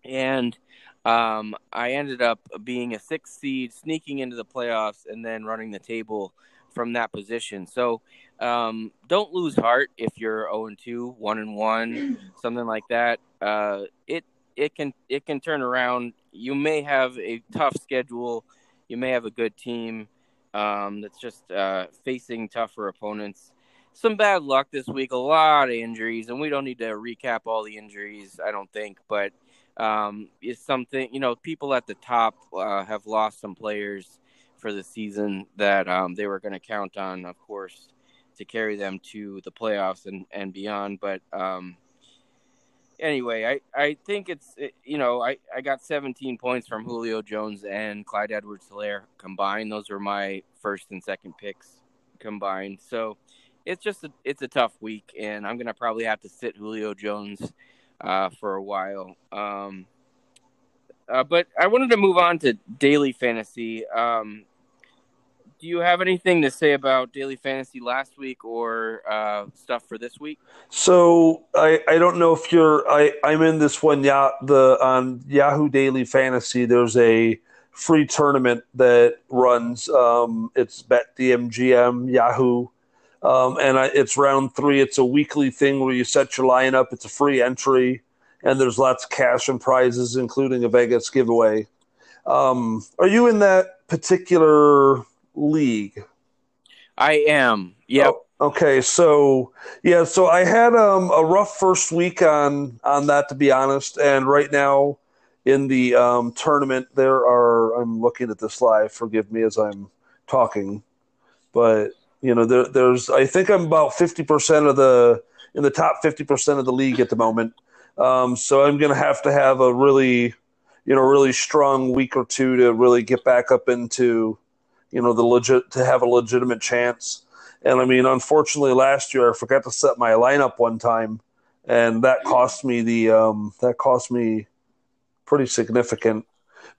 and 0.03 0.57
um, 1.05 1.55
I 1.71 1.93
ended 1.93 2.21
up 2.21 2.39
being 2.63 2.93
a 2.93 2.99
sixth 2.99 3.39
seed, 3.39 3.73
sneaking 3.73 4.19
into 4.19 4.35
the 4.35 4.45
playoffs, 4.45 5.05
and 5.07 5.25
then 5.25 5.45
running 5.45 5.71
the 5.71 5.79
table 5.79 6.33
from 6.73 6.93
that 6.93 7.11
position. 7.11 7.67
So 7.67 8.01
um, 8.39 8.91
don't 9.07 9.31
lose 9.31 9.55
heart 9.55 9.89
if 9.97 10.17
you're 10.17 10.47
0 10.51 10.67
and 10.67 10.77
2, 10.77 11.15
1 11.17 11.37
and 11.39 11.55
1, 11.55 12.17
something 12.41 12.65
like 12.65 12.83
that. 12.89 13.19
Uh, 13.41 13.83
it 14.07 14.23
it 14.55 14.75
can 14.75 14.93
it 15.09 15.25
can 15.25 15.39
turn 15.39 15.61
around. 15.61 16.13
You 16.31 16.55
may 16.55 16.81
have 16.81 17.17
a 17.17 17.41
tough 17.51 17.75
schedule. 17.81 18.43
You 18.87 18.97
may 18.97 19.11
have 19.11 19.25
a 19.25 19.31
good 19.31 19.55
team 19.57 20.07
um, 20.53 21.01
that's 21.01 21.19
just 21.19 21.49
uh, 21.51 21.87
facing 22.03 22.49
tougher 22.49 22.87
opponents 22.87 23.51
some 23.93 24.15
bad 24.15 24.43
luck 24.43 24.67
this 24.71 24.87
week, 24.87 25.11
a 25.11 25.17
lot 25.17 25.69
of 25.69 25.75
injuries, 25.75 26.29
and 26.29 26.39
we 26.39 26.49
don't 26.49 26.65
need 26.65 26.79
to 26.79 26.89
recap 26.93 27.41
all 27.45 27.63
the 27.63 27.77
injuries, 27.77 28.39
I 28.43 28.51
don't 28.51 28.71
think, 28.71 28.99
but 29.07 29.31
um, 29.77 30.29
it's 30.41 30.61
something, 30.61 31.09
you 31.13 31.19
know, 31.19 31.35
people 31.35 31.73
at 31.73 31.87
the 31.87 31.95
top 31.95 32.35
uh, 32.53 32.83
have 32.85 33.05
lost 33.05 33.39
some 33.39 33.55
players 33.55 34.19
for 34.57 34.71
the 34.71 34.83
season 34.83 35.45
that 35.57 35.87
um, 35.87 36.15
they 36.15 36.27
were 36.27 36.39
going 36.39 36.53
to 36.53 36.59
count 36.59 36.97
on, 36.97 37.25
of 37.25 37.37
course, 37.39 37.89
to 38.37 38.45
carry 38.45 38.75
them 38.75 38.99
to 39.11 39.41
the 39.43 39.51
playoffs 39.51 40.05
and, 40.05 40.25
and 40.31 40.53
beyond. 40.53 40.99
But 40.99 41.21
um, 41.31 41.75
anyway, 42.99 43.45
I, 43.45 43.79
I 43.79 43.97
think 44.05 44.29
it's, 44.29 44.55
you 44.83 44.97
know, 44.97 45.21
I, 45.21 45.37
I 45.55 45.61
got 45.61 45.83
17 45.83 46.37
points 46.37 46.67
from 46.67 46.85
Julio 46.85 47.21
Jones 47.21 47.63
and 47.63 48.05
Clyde 48.05 48.31
Edwards 48.31 48.67
Helaire 48.71 49.01
combined. 49.17 49.71
Those 49.71 49.89
were 49.89 49.99
my 49.99 50.43
first 50.61 50.91
and 50.91 51.03
second 51.03 51.37
picks 51.37 51.69
combined. 52.19 52.79
So, 52.79 53.17
it's 53.65 53.83
just 53.83 54.03
a, 54.03 54.11
it's 54.23 54.41
a 54.41 54.47
tough 54.47 54.73
week, 54.81 55.13
and 55.19 55.45
I'm 55.47 55.57
gonna 55.57 55.73
probably 55.73 56.05
have 56.05 56.21
to 56.21 56.29
sit 56.29 56.57
Julio 56.57 56.93
Jones 56.93 57.53
uh, 58.01 58.29
for 58.29 58.55
a 58.55 58.63
while. 58.63 59.15
Um, 59.31 59.85
uh, 61.09 61.23
but 61.23 61.47
I 61.59 61.67
wanted 61.67 61.89
to 61.91 61.97
move 61.97 62.17
on 62.17 62.39
to 62.39 62.53
daily 62.79 63.11
fantasy. 63.11 63.85
Um, 63.87 64.45
do 65.59 65.67
you 65.69 65.79
have 65.79 66.01
anything 66.01 66.41
to 66.41 66.51
say 66.51 66.73
about 66.73 67.13
daily 67.13 67.37
fantasy 67.37 67.79
last 67.79 68.17
week 68.17 68.43
or 68.43 69.01
uh, 69.09 69.45
stuff 69.53 69.87
for 69.87 69.97
this 69.97 70.19
week? 70.19 70.39
So 70.69 71.43
I, 71.55 71.79
I 71.87 71.97
don't 71.97 72.19
know 72.19 72.33
if 72.33 72.51
you're 72.51 72.89
I 72.89 73.13
I'm 73.23 73.41
in 73.41 73.59
this 73.59 73.81
one 73.81 74.03
yeah 74.03 74.31
the 74.41 74.77
on 74.81 75.23
Yahoo 75.27 75.69
Daily 75.69 76.03
Fantasy. 76.03 76.65
There's 76.65 76.97
a 76.97 77.39
free 77.71 78.05
tournament 78.05 78.63
that 78.75 79.19
runs. 79.29 79.87
Um, 79.87 80.51
it's 80.53 80.81
Bet 80.81 81.15
DMGM 81.17 82.11
Yahoo 82.11 82.67
um, 83.23 83.57
and 83.59 83.79
I, 83.79 83.85
it's 83.87 84.17
round 84.17 84.55
three. 84.55 84.81
It's 84.81 84.97
a 84.97 85.05
weekly 85.05 85.49
thing 85.49 85.79
where 85.79 85.93
you 85.93 86.03
set 86.03 86.37
your 86.37 86.47
lineup. 86.47 86.87
It's 86.91 87.05
a 87.05 87.09
free 87.09 87.41
entry, 87.41 88.01
and 88.43 88.59
there's 88.59 88.77
lots 88.77 89.05
of 89.05 89.09
cash 89.09 89.47
and 89.47 89.59
prizes, 89.59 90.15
including 90.15 90.63
a 90.63 90.69
Vegas 90.69 91.09
giveaway. 91.09 91.67
Um, 92.25 92.85
are 92.99 93.07
you 93.07 93.27
in 93.27 93.39
that 93.39 93.87
particular 93.87 95.03
league? 95.35 96.03
I 96.97 97.23
am. 97.27 97.75
Yep. 97.87 98.07
Oh, 98.07 98.47
okay, 98.47 98.81
so 98.81 99.53
yeah, 99.83 100.03
so 100.03 100.27
I 100.27 100.43
had 100.43 100.75
um, 100.75 101.09
a 101.11 101.23
rough 101.23 101.57
first 101.57 101.91
week 101.91 102.21
on 102.21 102.79
on 102.83 103.07
that, 103.07 103.29
to 103.29 103.35
be 103.35 103.51
honest. 103.51 103.97
And 103.97 104.27
right 104.27 104.51
now 104.51 104.99
in 105.45 105.67
the 105.67 105.95
um, 105.95 106.33
tournament, 106.33 106.87
there 106.95 107.15
are. 107.15 107.81
I'm 107.81 108.01
looking 108.01 108.29
at 108.29 108.39
this 108.39 108.61
live. 108.61 108.91
Forgive 108.91 109.31
me 109.31 109.43
as 109.43 109.57
I'm 109.57 109.89
talking, 110.27 110.83
but 111.53 111.91
you 112.23 112.33
know, 112.33 112.45
there, 112.45 112.65
there's 112.69 113.09
I 113.09 113.25
think 113.25 113.49
I'm 113.49 113.65
about 113.65 113.93
fifty 113.93 114.23
percent 114.23 114.65
of 114.65 114.77
the 114.77 115.21
in 115.53 115.61
the 115.61 115.69
top 115.69 115.97
fifty 116.01 116.23
percent 116.23 116.57
of 116.57 116.65
the 116.65 116.71
league 116.71 117.01
at 117.01 117.09
the 117.09 117.17
moment. 117.17 117.53
Um, 117.97 118.37
so 118.37 118.63
I'm 118.63 118.77
going 118.77 118.93
to 118.93 118.97
have 118.97 119.21
to 119.23 119.31
have 119.31 119.59
a 119.59 119.71
really, 119.71 120.33
you 120.85 120.95
know, 120.95 121.01
really 121.01 121.33
strong 121.33 121.91
week 121.91 122.15
or 122.15 122.25
two 122.25 122.55
to 122.55 122.73
really 122.73 123.03
get 123.03 123.23
back 123.23 123.51
up 123.51 123.67
into, 123.69 124.39
you 124.89 125.01
know, 125.01 125.13
the 125.13 125.21
legit 125.21 125.69
to 125.71 125.85
have 125.85 126.01
a 126.01 126.07
legitimate 126.07 126.61
chance. 126.61 127.23
And 127.61 127.81
I 127.81 127.85
mean, 127.85 128.05
unfortunately, 128.05 128.73
last 128.73 129.13
year 129.13 129.29
I 129.29 129.33
forgot 129.35 129.65
to 129.65 129.71
set 129.71 129.97
my 129.97 130.11
lineup 130.11 130.59
one 130.59 130.79
time, 130.79 131.19
and 131.65 132.03
that 132.03 132.23
cost 132.23 132.63
me 132.63 132.81
the 132.81 133.11
um, 133.11 133.53
that 133.59 133.77
cost 133.77 134.11
me 134.11 134.47
pretty 135.25 135.47
significant. 135.47 136.25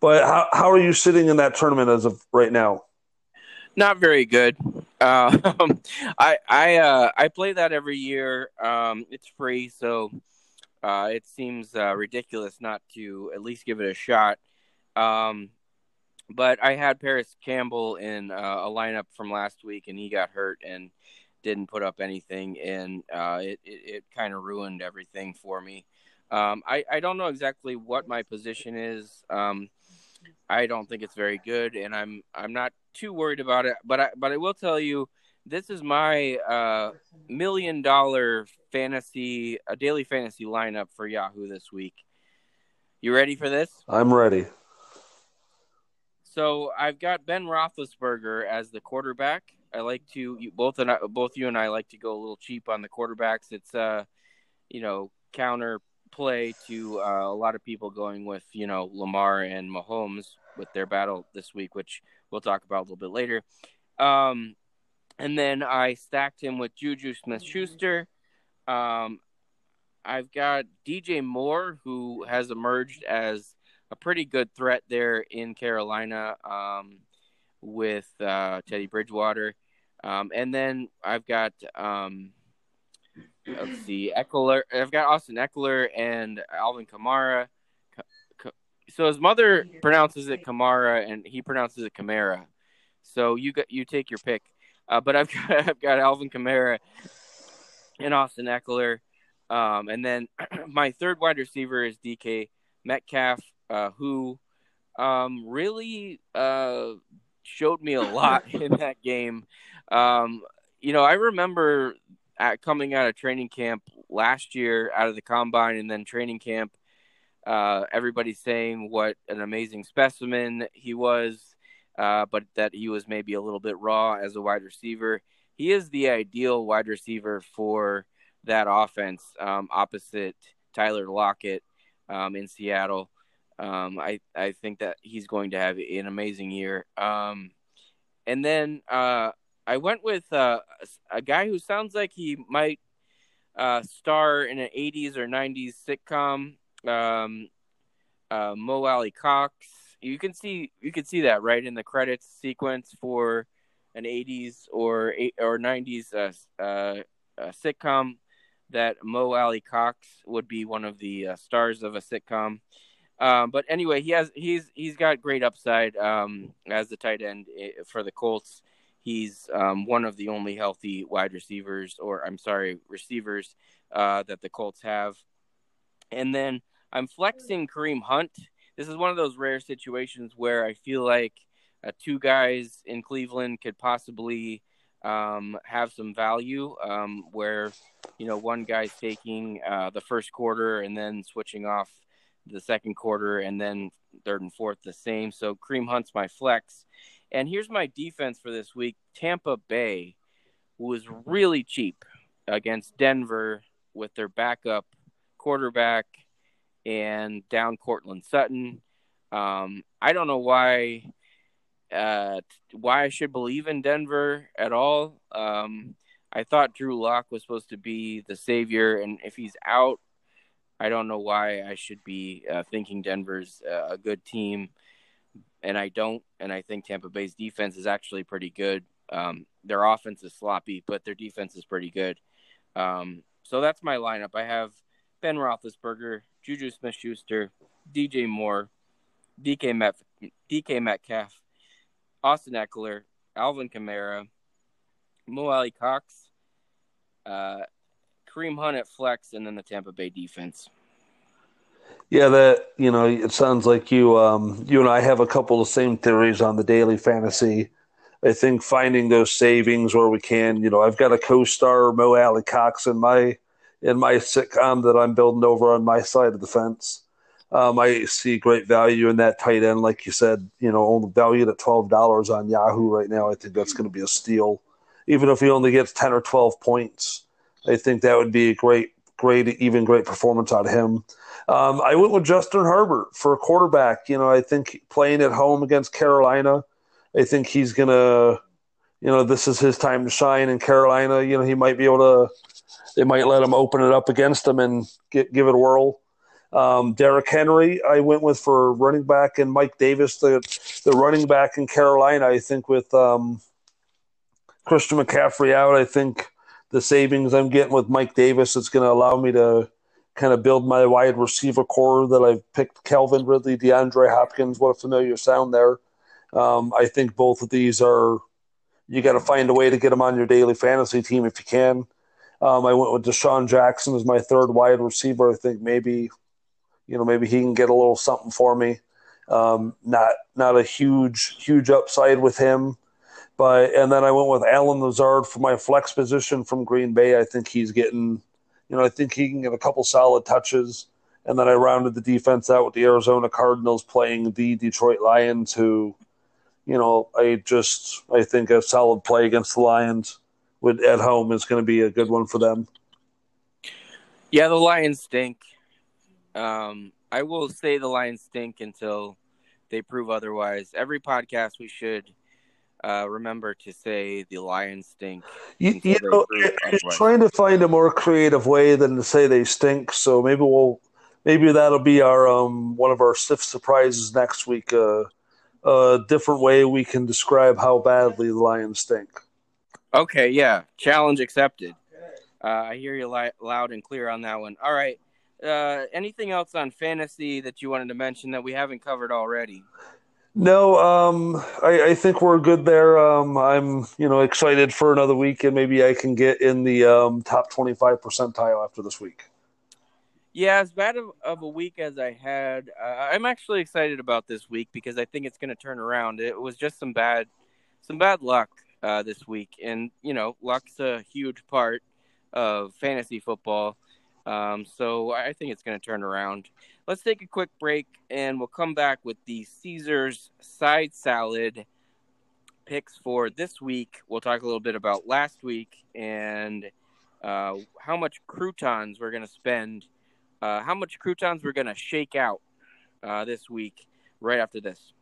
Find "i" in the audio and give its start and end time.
6.19-6.39, 6.49-6.77, 7.17-7.29, 16.63-16.77, 26.67-26.85, 26.91-27.01, 30.49-30.67, 34.01-34.09, 34.33-34.37, 49.73-49.81, 50.91-50.99, 51.59-51.69, 65.62-65.94, 111.05-111.15, 134.01-134.20, 134.35-134.53, 139.66-139.79, 180.64-180.75, 210.01-210.12, 213.03-213.09, 216.33-216.44, 220.79-220.88, 221.62-221.75, 225.77-225.88, 226.53-226.62, 234.35-234.44, 254.88-255.01, 258.25-258.33, 267.79-268.05, 273.31-273.35, 277.67-277.77, 281.81-281.95, 284.31-284.41, 287.17-287.25, 297.83-298.01, 302.29-302.39, 305.75-305.85, 316.79-316.87, 322.66-322.74, 325.31-325.37, 334.05-334.11, 337.18-337.24, 338.85-338.88, 341.48-341.55, 347.16-347.42, 348.12-348.22, 357.12-357.22, 382.49-382.77, 391.62-391.90, 391.90-391.94, 395.85-395.94, 402.01-402.11, 404.99-405.05, 415.13-415.33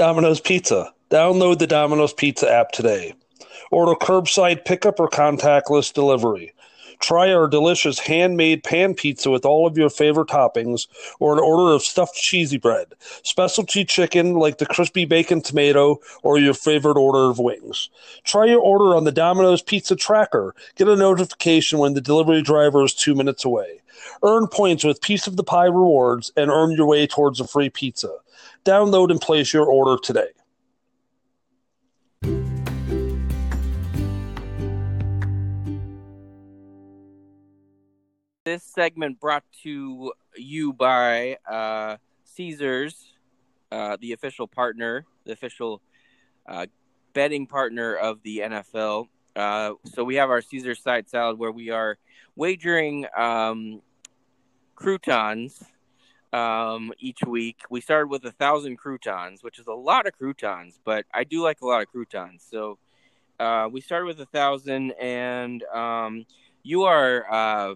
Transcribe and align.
Domino's 0.00 0.40
Pizza. 0.40 0.94
Download 1.10 1.58
the 1.58 1.66
Domino's 1.66 2.14
Pizza 2.14 2.50
app 2.50 2.72
today. 2.72 3.12
Order 3.70 3.94
curbside 3.96 4.64
pickup 4.64 4.98
or 4.98 5.10
contactless 5.10 5.92
delivery. 5.92 6.54
Try 7.00 7.30
our 7.30 7.46
delicious 7.46 7.98
handmade 7.98 8.64
pan 8.64 8.94
pizza 8.94 9.30
with 9.30 9.44
all 9.44 9.66
of 9.66 9.76
your 9.76 9.90
favorite 9.90 10.28
toppings, 10.28 10.86
or 11.18 11.34
an 11.34 11.38
order 11.38 11.74
of 11.74 11.82
stuffed 11.82 12.14
cheesy 12.14 12.56
bread, 12.56 12.86
specialty 13.24 13.84
chicken 13.84 14.36
like 14.36 14.56
the 14.56 14.64
crispy 14.64 15.04
bacon 15.04 15.42
tomato, 15.42 15.98
or 16.22 16.38
your 16.38 16.54
favorite 16.54 16.96
order 16.96 17.28
of 17.28 17.38
wings. 17.38 17.90
Try 18.24 18.46
your 18.46 18.60
order 18.62 18.96
on 18.96 19.04
the 19.04 19.12
Domino's 19.12 19.60
Pizza 19.60 19.96
tracker. 19.96 20.54
Get 20.76 20.88
a 20.88 20.96
notification 20.96 21.78
when 21.78 21.92
the 21.92 22.00
delivery 22.00 22.40
driver 22.40 22.82
is 22.84 22.94
two 22.94 23.14
minutes 23.14 23.44
away. 23.44 23.82
Earn 24.22 24.46
points 24.46 24.82
with 24.82 25.02
Piece 25.02 25.26
of 25.26 25.36
the 25.36 25.44
Pie 25.44 25.66
rewards 25.66 26.32
and 26.38 26.50
earn 26.50 26.70
your 26.70 26.86
way 26.86 27.06
towards 27.06 27.38
a 27.38 27.46
free 27.46 27.68
pizza. 27.68 28.08
Download 28.64 29.10
and 29.10 29.20
place 29.20 29.52
your 29.52 29.66
order 29.66 30.00
today. 30.02 30.28
This 38.44 38.64
segment 38.64 39.20
brought 39.20 39.44
to 39.62 40.12
you 40.36 40.72
by 40.72 41.36
uh, 41.48 41.96
Caesars, 42.24 43.14
uh, 43.70 43.96
the 44.00 44.12
official 44.12 44.46
partner, 44.46 45.06
the 45.24 45.32
official 45.32 45.80
uh, 46.46 46.66
betting 47.12 47.46
partner 47.46 47.94
of 47.94 48.22
the 48.22 48.38
NFL. 48.38 49.06
Uh, 49.36 49.74
so 49.84 50.04
we 50.04 50.16
have 50.16 50.30
our 50.30 50.42
Caesar 50.42 50.74
side 50.74 51.08
salad 51.08 51.38
where 51.38 51.52
we 51.52 51.70
are 51.70 51.96
wagering 52.34 53.06
um, 53.16 53.80
croutons 54.74 55.62
um, 56.32 56.92
each 56.98 57.22
week. 57.26 57.60
We 57.70 57.80
started 57.80 58.08
with 58.08 58.24
a 58.24 58.32
thousand 58.32 58.76
croutons, 58.76 59.42
which 59.42 59.58
is 59.58 59.66
a 59.66 59.72
lot 59.72 60.06
of 60.06 60.12
croutons, 60.16 60.80
but 60.84 61.06
I 61.12 61.24
do 61.24 61.42
like 61.42 61.60
a 61.60 61.66
lot 61.66 61.82
of 61.82 61.88
croutons. 61.88 62.46
So 62.48 62.78
uh, 63.38 63.68
we 63.70 63.80
started 63.80 64.06
with 64.06 64.20
a 64.20 64.26
thousand, 64.26 64.92
and 65.00 65.62
um, 65.64 66.26
you 66.62 66.84
are 66.84 67.26
uh, 67.30 67.74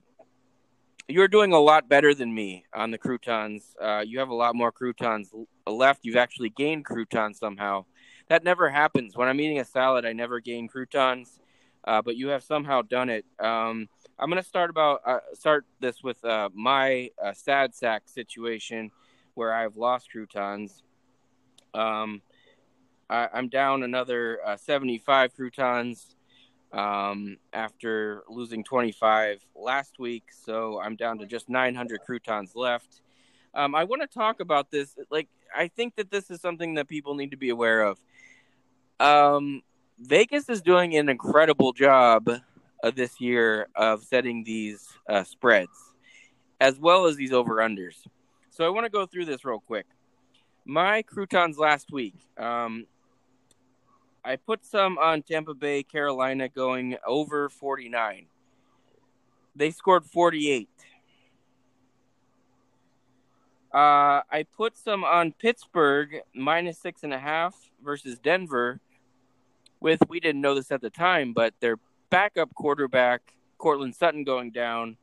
you're 1.08 1.28
doing 1.28 1.52
a 1.52 1.58
lot 1.58 1.88
better 1.88 2.14
than 2.14 2.34
me 2.34 2.64
on 2.72 2.90
the 2.90 2.98
croutons. 2.98 3.74
Uh, 3.80 4.02
you 4.06 4.18
have 4.18 4.28
a 4.28 4.34
lot 4.34 4.54
more 4.54 4.72
croutons 4.72 5.30
left. 5.66 6.00
You've 6.04 6.16
actually 6.16 6.50
gained 6.50 6.84
croutons 6.84 7.38
somehow. 7.38 7.84
That 8.28 8.42
never 8.42 8.70
happens 8.70 9.16
when 9.16 9.28
I'm 9.28 9.40
eating 9.40 9.60
a 9.60 9.64
salad. 9.64 10.06
I 10.06 10.12
never 10.12 10.40
gain 10.40 10.66
croutons, 10.66 11.40
uh, 11.86 12.02
but 12.02 12.16
you 12.16 12.28
have 12.28 12.42
somehow 12.42 12.82
done 12.82 13.08
it. 13.08 13.24
Um, 13.38 13.88
I'm 14.18 14.28
gonna 14.28 14.42
start 14.42 14.70
about 14.70 15.02
uh, 15.04 15.18
start 15.34 15.66
this 15.80 16.02
with 16.02 16.24
uh, 16.24 16.48
my 16.54 17.10
uh, 17.22 17.32
sad 17.32 17.74
sack 17.74 18.02
situation 18.06 18.90
where 19.34 19.52
I've 19.52 19.76
lost 19.76 20.10
croutons. 20.10 20.82
Um, 21.74 22.22
I, 23.10 23.28
am 23.34 23.48
down 23.48 23.82
another 23.82 24.38
uh, 24.44 24.56
75 24.56 25.34
croutons 25.34 26.16
um, 26.72 27.36
after 27.52 28.22
losing 28.28 28.64
25 28.64 29.44
last 29.54 29.98
week, 29.98 30.24
so 30.32 30.80
I'm 30.80 30.96
down 30.96 31.18
to 31.18 31.26
just 31.26 31.48
900 31.48 32.00
croutons 32.00 32.54
left. 32.54 33.02
Um, 33.54 33.74
I 33.74 33.84
want 33.84 34.02
to 34.02 34.08
talk 34.08 34.40
about 34.40 34.70
this. 34.70 34.96
Like, 35.10 35.28
I 35.54 35.68
think 35.68 35.96
that 35.96 36.10
this 36.10 36.30
is 36.30 36.40
something 36.40 36.74
that 36.74 36.88
people 36.88 37.14
need 37.14 37.30
to 37.30 37.36
be 37.36 37.50
aware 37.50 37.82
of. 37.82 37.98
Um, 38.98 39.62
Vegas 39.98 40.48
is 40.48 40.60
doing 40.60 40.96
an 40.96 41.08
incredible 41.08 41.72
job 41.72 42.28
of 42.82 42.94
this 42.94 43.20
year 43.20 43.68
of 43.74 44.02
setting 44.02 44.44
these 44.44 44.88
uh, 45.08 45.24
spreads, 45.24 45.92
as 46.60 46.78
well 46.78 47.06
as 47.06 47.16
these 47.16 47.32
over 47.32 47.56
unders. 47.56 48.06
So 48.50 48.64
I 48.64 48.68
want 48.68 48.84
to 48.84 48.90
go 48.90 49.06
through 49.06 49.24
this 49.26 49.44
real 49.44 49.60
quick. 49.60 49.86
My 50.64 51.02
croutons 51.02 51.58
last 51.58 51.92
week. 51.92 52.14
Um, 52.38 52.86
I 54.24 54.36
put 54.36 54.64
some 54.64 54.96
on 54.96 55.22
Tampa 55.22 55.52
Bay, 55.52 55.82
Carolina, 55.82 56.48
going 56.48 56.96
over 57.06 57.50
49. 57.50 58.26
They 59.54 59.70
scored 59.70 60.06
48. 60.06 60.68
Uh, 63.72 64.22
I 64.30 64.46
put 64.56 64.78
some 64.78 65.04
on 65.04 65.32
Pittsburgh 65.32 66.20
minus 66.34 66.78
six 66.78 67.02
and 67.02 67.12
a 67.12 67.18
half 67.18 67.54
versus 67.84 68.18
Denver. 68.18 68.80
With 69.84 70.00
we 70.08 70.18
didn't 70.18 70.40
know 70.40 70.54
this 70.54 70.72
at 70.72 70.80
the 70.80 70.88
time, 70.88 71.34
but 71.34 71.52
they're 71.60 71.76
backup 72.08 72.54
quarterback, 72.54 73.34
Courtland 73.58 73.94
Sutton, 73.94 74.24
going 74.24 74.50
down. 74.50 74.96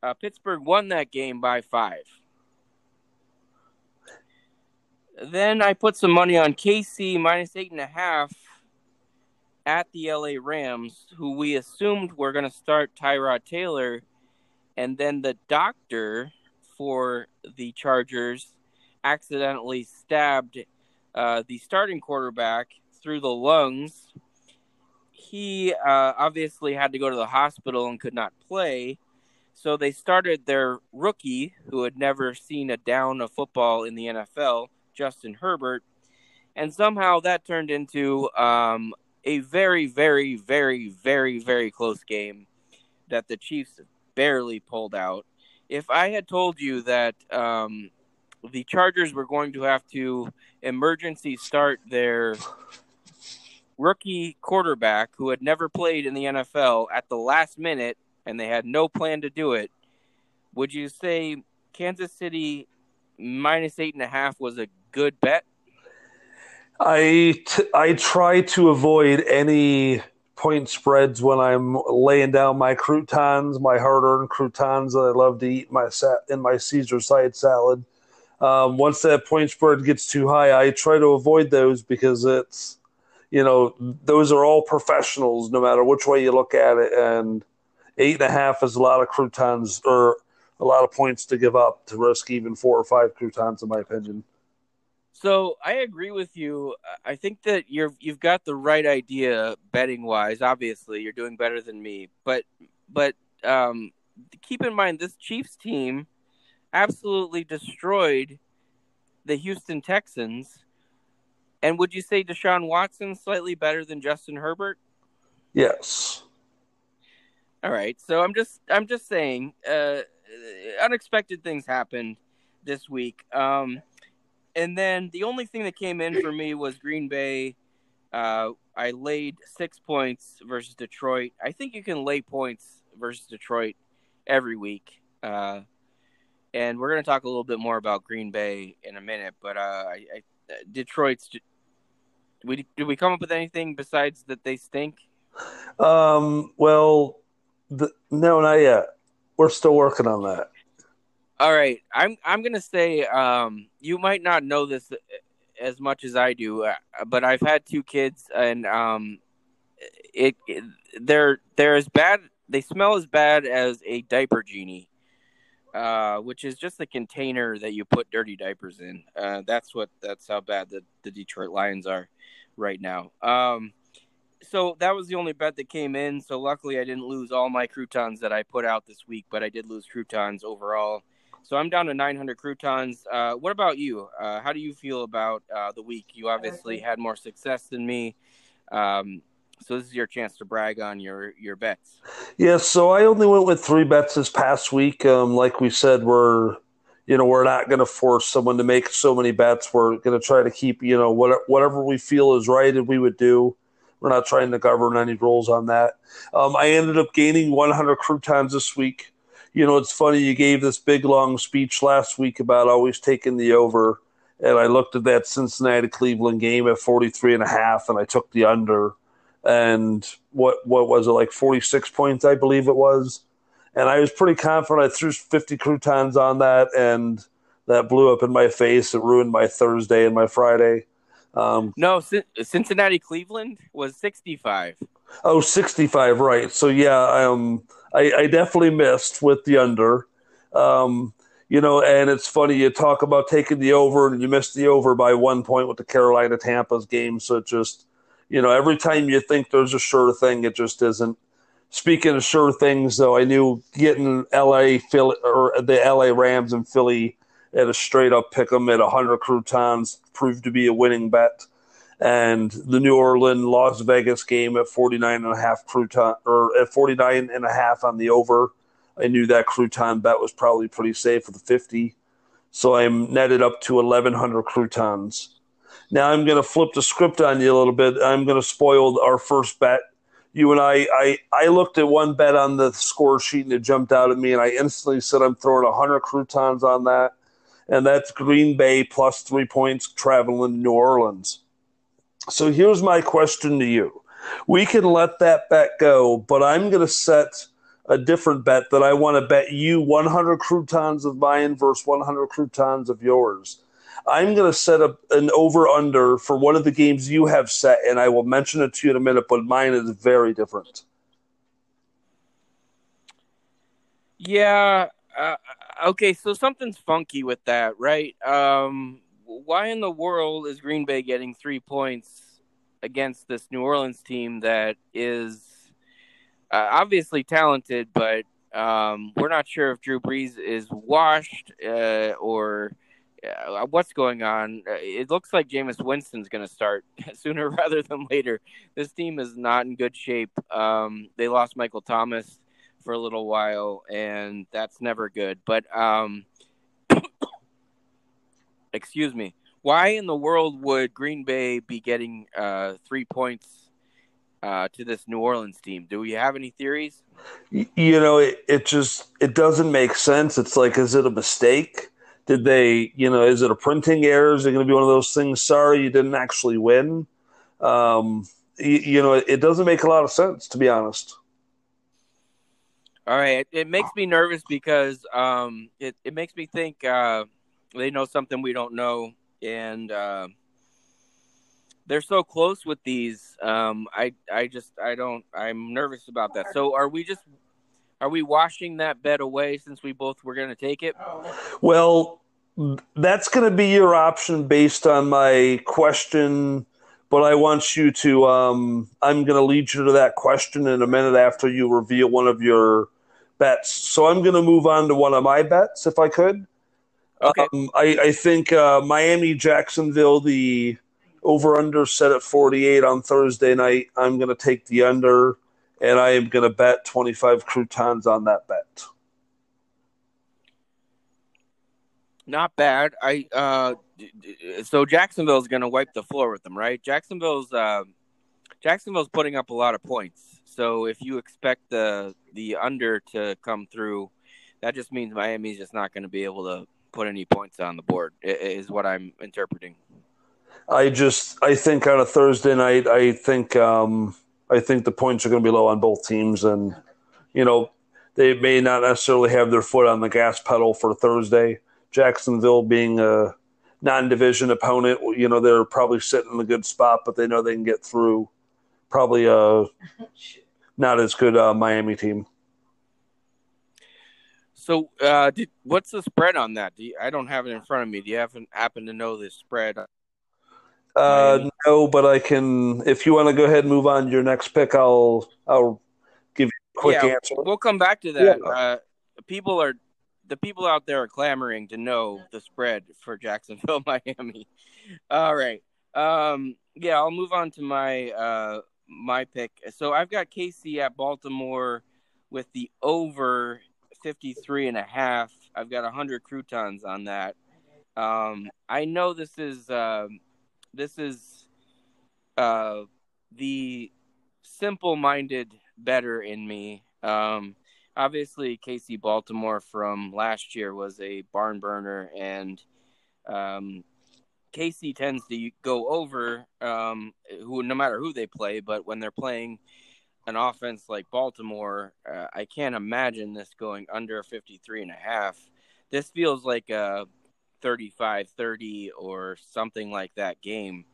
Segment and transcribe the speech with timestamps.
[0.00, 2.04] Uh, Pittsburgh won that game by five.
[5.20, 8.32] Then I put some money on KC minus eight and a half
[9.66, 14.02] at the LA Rams, who we assumed were going to start Tyrod Taylor,
[14.76, 16.30] and then the doctor
[16.78, 17.26] for
[17.56, 18.54] the Chargers
[19.02, 20.58] accidentally stabbed
[21.12, 22.68] uh, the starting quarterback
[23.02, 24.12] through the lungs
[25.32, 28.98] he uh, obviously had to go to the hospital and could not play.
[29.54, 34.06] So they started their rookie, who had never seen a down of football in the
[34.08, 35.84] NFL, Justin Herbert,
[36.54, 38.92] and somehow that turned into um,
[39.24, 42.46] a very, very, very, very, very close game
[43.08, 43.80] that the Chiefs
[44.14, 45.24] barely pulled out.
[45.70, 47.90] If I had told you that um,
[48.50, 50.28] the Chargers were going to have to
[50.60, 52.34] emergency start their
[53.78, 57.96] rookie quarterback who had never played in the NFL at the last minute
[58.26, 59.70] and they had no plan to do it,
[60.54, 61.42] would you say
[61.72, 62.68] Kansas City
[63.18, 65.44] minus eight and a half was a good bet?
[66.80, 70.02] I, t- I try to avoid any
[70.36, 75.46] point spreads when I'm laying down my croutons, my hard-earned croutons that I love to
[75.46, 77.84] eat my sa- in my Caesar side salad.
[78.40, 82.78] Um, once that point spread gets too high, I try to avoid those because it's,
[83.32, 83.74] you know,
[84.04, 86.92] those are all professionals, no matter which way you look at it.
[86.92, 87.42] And
[87.96, 90.18] eight and a half is a lot of croutons or
[90.60, 93.70] a lot of points to give up to risk even four or five croutons, in
[93.70, 94.22] my opinion.
[95.12, 96.76] So I agree with you.
[97.06, 100.42] I think that you're you've got the right idea betting wise.
[100.42, 102.44] Obviously, you're doing better than me, but
[102.90, 103.14] but
[103.44, 103.92] um,
[104.42, 106.06] keep in mind this Chiefs team
[106.74, 108.38] absolutely destroyed
[109.24, 110.58] the Houston Texans.
[111.62, 114.78] And would you say Deshaun Watson slightly better than Justin Herbert?
[115.52, 116.22] Yes.
[117.62, 118.00] All right.
[118.00, 120.00] So I'm just I'm just saying uh,
[120.82, 122.16] unexpected things happened
[122.64, 123.20] this week.
[123.32, 123.80] Um,
[124.56, 127.56] and then the only thing that came in for me was Green Bay.
[128.12, 131.32] Uh, I laid six points versus Detroit.
[131.42, 133.76] I think you can lay points versus Detroit
[134.26, 135.00] every week.
[135.22, 135.60] Uh,
[136.52, 139.34] and we're going to talk a little bit more about Green Bay in a minute.
[139.40, 141.30] But uh, I, I, Detroit's.
[142.42, 144.96] Did we did we come up with anything besides that they stink?
[145.78, 146.52] Um.
[146.56, 147.20] Well,
[147.70, 148.86] the, no, not yet.
[149.36, 150.50] We're still working on that.
[151.40, 154.92] All right, I'm I'm gonna say um, you might not know this
[155.60, 156.74] as much as I do, uh,
[157.06, 159.18] but I've had two kids, and um,
[160.12, 160.64] it, it
[161.00, 162.20] they're they're as bad.
[162.48, 164.88] They smell as bad as a diaper genie,
[165.74, 169.04] uh, which is just a container that you put dirty diapers in.
[169.16, 172.08] Uh, that's what that's how bad the, the Detroit Lions are
[172.56, 173.10] right now.
[173.22, 173.72] Um,
[174.42, 176.20] so that was the only bet that came in.
[176.20, 179.42] So luckily, I didn't lose all my croutons that I put out this week, but
[179.42, 181.02] I did lose croutons overall.
[181.44, 183.04] So I'm down to 900 croutons.
[183.10, 184.08] Uh, what about you?
[184.20, 186.06] Uh, how do you feel about uh, the week?
[186.14, 188.14] You obviously had more success than me.
[188.70, 189.22] Um,
[189.62, 192.00] so this is your chance to brag on your your bets.
[192.36, 195.04] Yeah, so I only went with three bets this past week.
[195.04, 196.56] Um, like we said, we're
[197.06, 199.72] you know we're not going to force someone to make so many bets.
[199.72, 202.86] We're going to try to keep you know what, whatever we feel is right and
[202.86, 203.56] we would do.
[204.00, 205.92] We're not trying to govern any rules on that.
[206.34, 209.12] Um, I ended up gaining 100 croutons this week.
[209.52, 213.36] You know, it's funny you gave this big long speech last week about always taking
[213.36, 214.00] the over,
[214.40, 218.04] and I looked at that Cincinnati Cleveland game at 43 and a half, and I
[218.04, 218.94] took the under.
[219.44, 223.20] And what what was it like 46 points, I believe it was,
[223.74, 224.92] and I was pretty confident.
[224.92, 227.24] I threw 50 croutons on that, and
[227.66, 228.94] that blew up in my face.
[228.94, 230.86] It ruined my Thursday and my Friday.
[231.34, 234.76] Um, no, C- Cincinnati Cleveland was 65.
[235.24, 236.50] Oh, 65, right.
[236.50, 237.62] So, yeah, um,
[237.94, 240.06] I, I definitely missed with the under.
[240.52, 241.14] Um,
[241.48, 244.68] you know, and it's funny, you talk about taking the over and you missed the
[244.68, 247.20] over by one point with the Carolina Tampa's game.
[247.20, 247.86] So it just,
[248.32, 251.18] you know, every time you think there's a sure thing, it just isn't.
[251.68, 256.66] Speaking of sure things, though, I knew getting LA, Philly, or the LA Rams and
[256.66, 257.18] Philly
[257.52, 261.44] at a straight up pick 'em at 100 croutons proved to be a winning bet.
[262.00, 266.72] And the New Orleans Las Vegas game at 49 and a half crouton or at
[266.72, 268.52] 49 and a half on the over.
[268.96, 271.96] I knew that crouton bet was probably pretty safe with the 50.
[272.50, 275.31] So I'm netted up to 1100 croutons.
[275.92, 277.94] Now I'm going to flip the script on you a little bit.
[278.02, 279.80] I'm going to spoil our first bet.
[280.32, 283.60] You and I, I, I looked at one bet on the score sheet and it
[283.60, 287.12] jumped out at me, and I instantly said I'm throwing 100 croutons on that
[287.68, 291.40] and that's Green Bay plus three points traveling to New Orleans.
[292.28, 294.02] So here's my question to you.
[294.46, 297.46] We can let that bet go, but I'm going to set
[297.88, 302.28] a different bet that I want to bet you 100 croutons of mine versus 100
[302.28, 303.61] croutons of yours.
[304.06, 307.50] I'm going to set up an over under for one of the games you have
[307.50, 310.34] set, and I will mention it to you in a minute, but mine is very
[310.34, 310.84] different.
[314.18, 314.88] Yeah,
[315.18, 315.36] uh,
[315.86, 318.14] okay, so something's funky with that, right?
[318.24, 322.22] Um, why in the world is Green Bay getting three points
[322.82, 325.42] against this New Orleans team that is
[326.50, 328.24] uh, obviously talented, but
[328.54, 332.76] um, we're not sure if Drew Brees is washed uh, or
[333.28, 334.62] uh, what's going on?
[334.68, 338.40] Uh, it looks like Jameis Winston's going to start sooner rather than later.
[338.74, 340.30] This team is not in good shape.
[340.50, 342.38] Um, they lost Michael Thomas
[342.84, 345.38] for a little while, and that's never good.
[345.46, 346.24] But um,
[348.72, 353.70] excuse me, why in the world would Green Bay be getting uh, three points
[354.42, 355.86] uh, to this New Orleans team?
[355.88, 357.02] Do we have any theories?
[357.50, 360.38] You know, it, it just it doesn't make sense.
[360.38, 361.91] It's like, is it a mistake?
[362.26, 364.34] Did they, you know, is it a printing error?
[364.34, 365.42] Is it going to be one of those things?
[365.42, 367.06] Sorry, you didn't actually win.
[367.60, 368.24] Um,
[368.58, 371.16] you, you know, it, doesn't make a lot of sense, to be honest.
[373.06, 377.24] All right, it, it makes me nervous because um, it it makes me think uh,
[377.74, 379.10] they know something we don't know,
[379.42, 380.28] and uh,
[381.86, 383.36] they're so close with these.
[383.42, 386.52] Um, I I just I don't I'm nervous about that.
[386.52, 387.22] So are we just
[388.02, 390.94] are we washing that bet away since we both were going to take it?
[391.62, 392.20] Well,
[392.94, 396.66] that's going to be your option based on my question
[397.12, 398.24] but I want you to.
[398.24, 402.08] Um, I'm going to lead you to that question in a minute after you reveal
[402.08, 402.88] one of your
[403.36, 403.70] bets.
[403.70, 406.46] So I'm going to move on to one of my bets, if I could.
[407.20, 407.46] Okay.
[407.52, 410.78] Um, I, I, think uh, Miami Jacksonville, the
[411.22, 413.88] over under set at 48 on Thursday night.
[413.94, 415.36] I'm going to take the under,
[415.82, 418.84] and I am going to bet 25 croutons on that bet.
[422.24, 422.94] Not bad.
[423.02, 423.74] I uh,
[424.62, 426.80] so Jacksonville's going to wipe the floor with them, right?
[426.80, 427.82] Jacksonville's uh,
[428.62, 430.40] Jacksonville's putting up a lot of points.
[430.44, 434.10] So if you expect the the under to come through,
[434.60, 437.76] that just means Miami's just not going to be able to put any points on
[437.76, 438.14] the board.
[438.22, 439.74] Is what I'm interpreting.
[440.68, 444.14] I just I think on a Thursday night, I think um,
[444.52, 446.76] I think the points are going to be low on both teams, and
[447.32, 447.72] you know
[448.14, 451.60] they may not necessarily have their foot on the gas pedal for Thursday.
[451.90, 453.34] Jacksonville being a
[453.82, 457.54] non-division opponent, you know, they're probably sitting in a good spot, but they know they
[457.54, 458.28] can get through.
[458.88, 459.64] Probably a
[460.76, 462.26] not as good uh, Miami team.
[464.54, 466.76] So, uh, did, what's the spread on that?
[466.76, 468.00] Do you, I don't have it in front of me.
[468.00, 469.76] Do you happen happen to know the spread?
[470.94, 472.86] Uh, no, but I can.
[472.86, 475.80] If you want to go ahead and move on to your next pick, I'll I'll
[476.34, 477.34] give you a quick yeah, answer.
[477.38, 478.38] We'll come back to that.
[478.42, 478.48] Yeah.
[478.48, 478.76] Uh,
[479.26, 479.74] people are
[480.28, 484.46] the people out there are clamoring to know the spread for Jacksonville, Miami.
[485.10, 485.62] All right.
[485.94, 489.50] Um, yeah, I'll move on to my uh, my pick.
[489.70, 491.82] So I've got KC at Baltimore
[492.30, 493.60] with the over
[494.02, 495.32] 53 and a half.
[495.54, 497.36] I've got 100 croutons on that.
[497.96, 500.08] Um, I know this is uh,
[500.74, 501.46] this is
[502.36, 502.82] uh,
[503.34, 503.90] the
[504.42, 506.84] simple-minded better in me.
[507.02, 507.56] Um,
[507.96, 512.62] obviously KC Baltimore from last year was a barn burner, and
[513.28, 513.84] um,
[514.52, 517.12] KC tends to go over um,
[517.42, 519.58] who no matter who they play, but when they're playing
[520.26, 525.36] an offense like Baltimore, uh, I can't imagine this going under 53 and a half.
[525.90, 527.06] This feels like a
[527.62, 530.84] 35-30 or something like that game,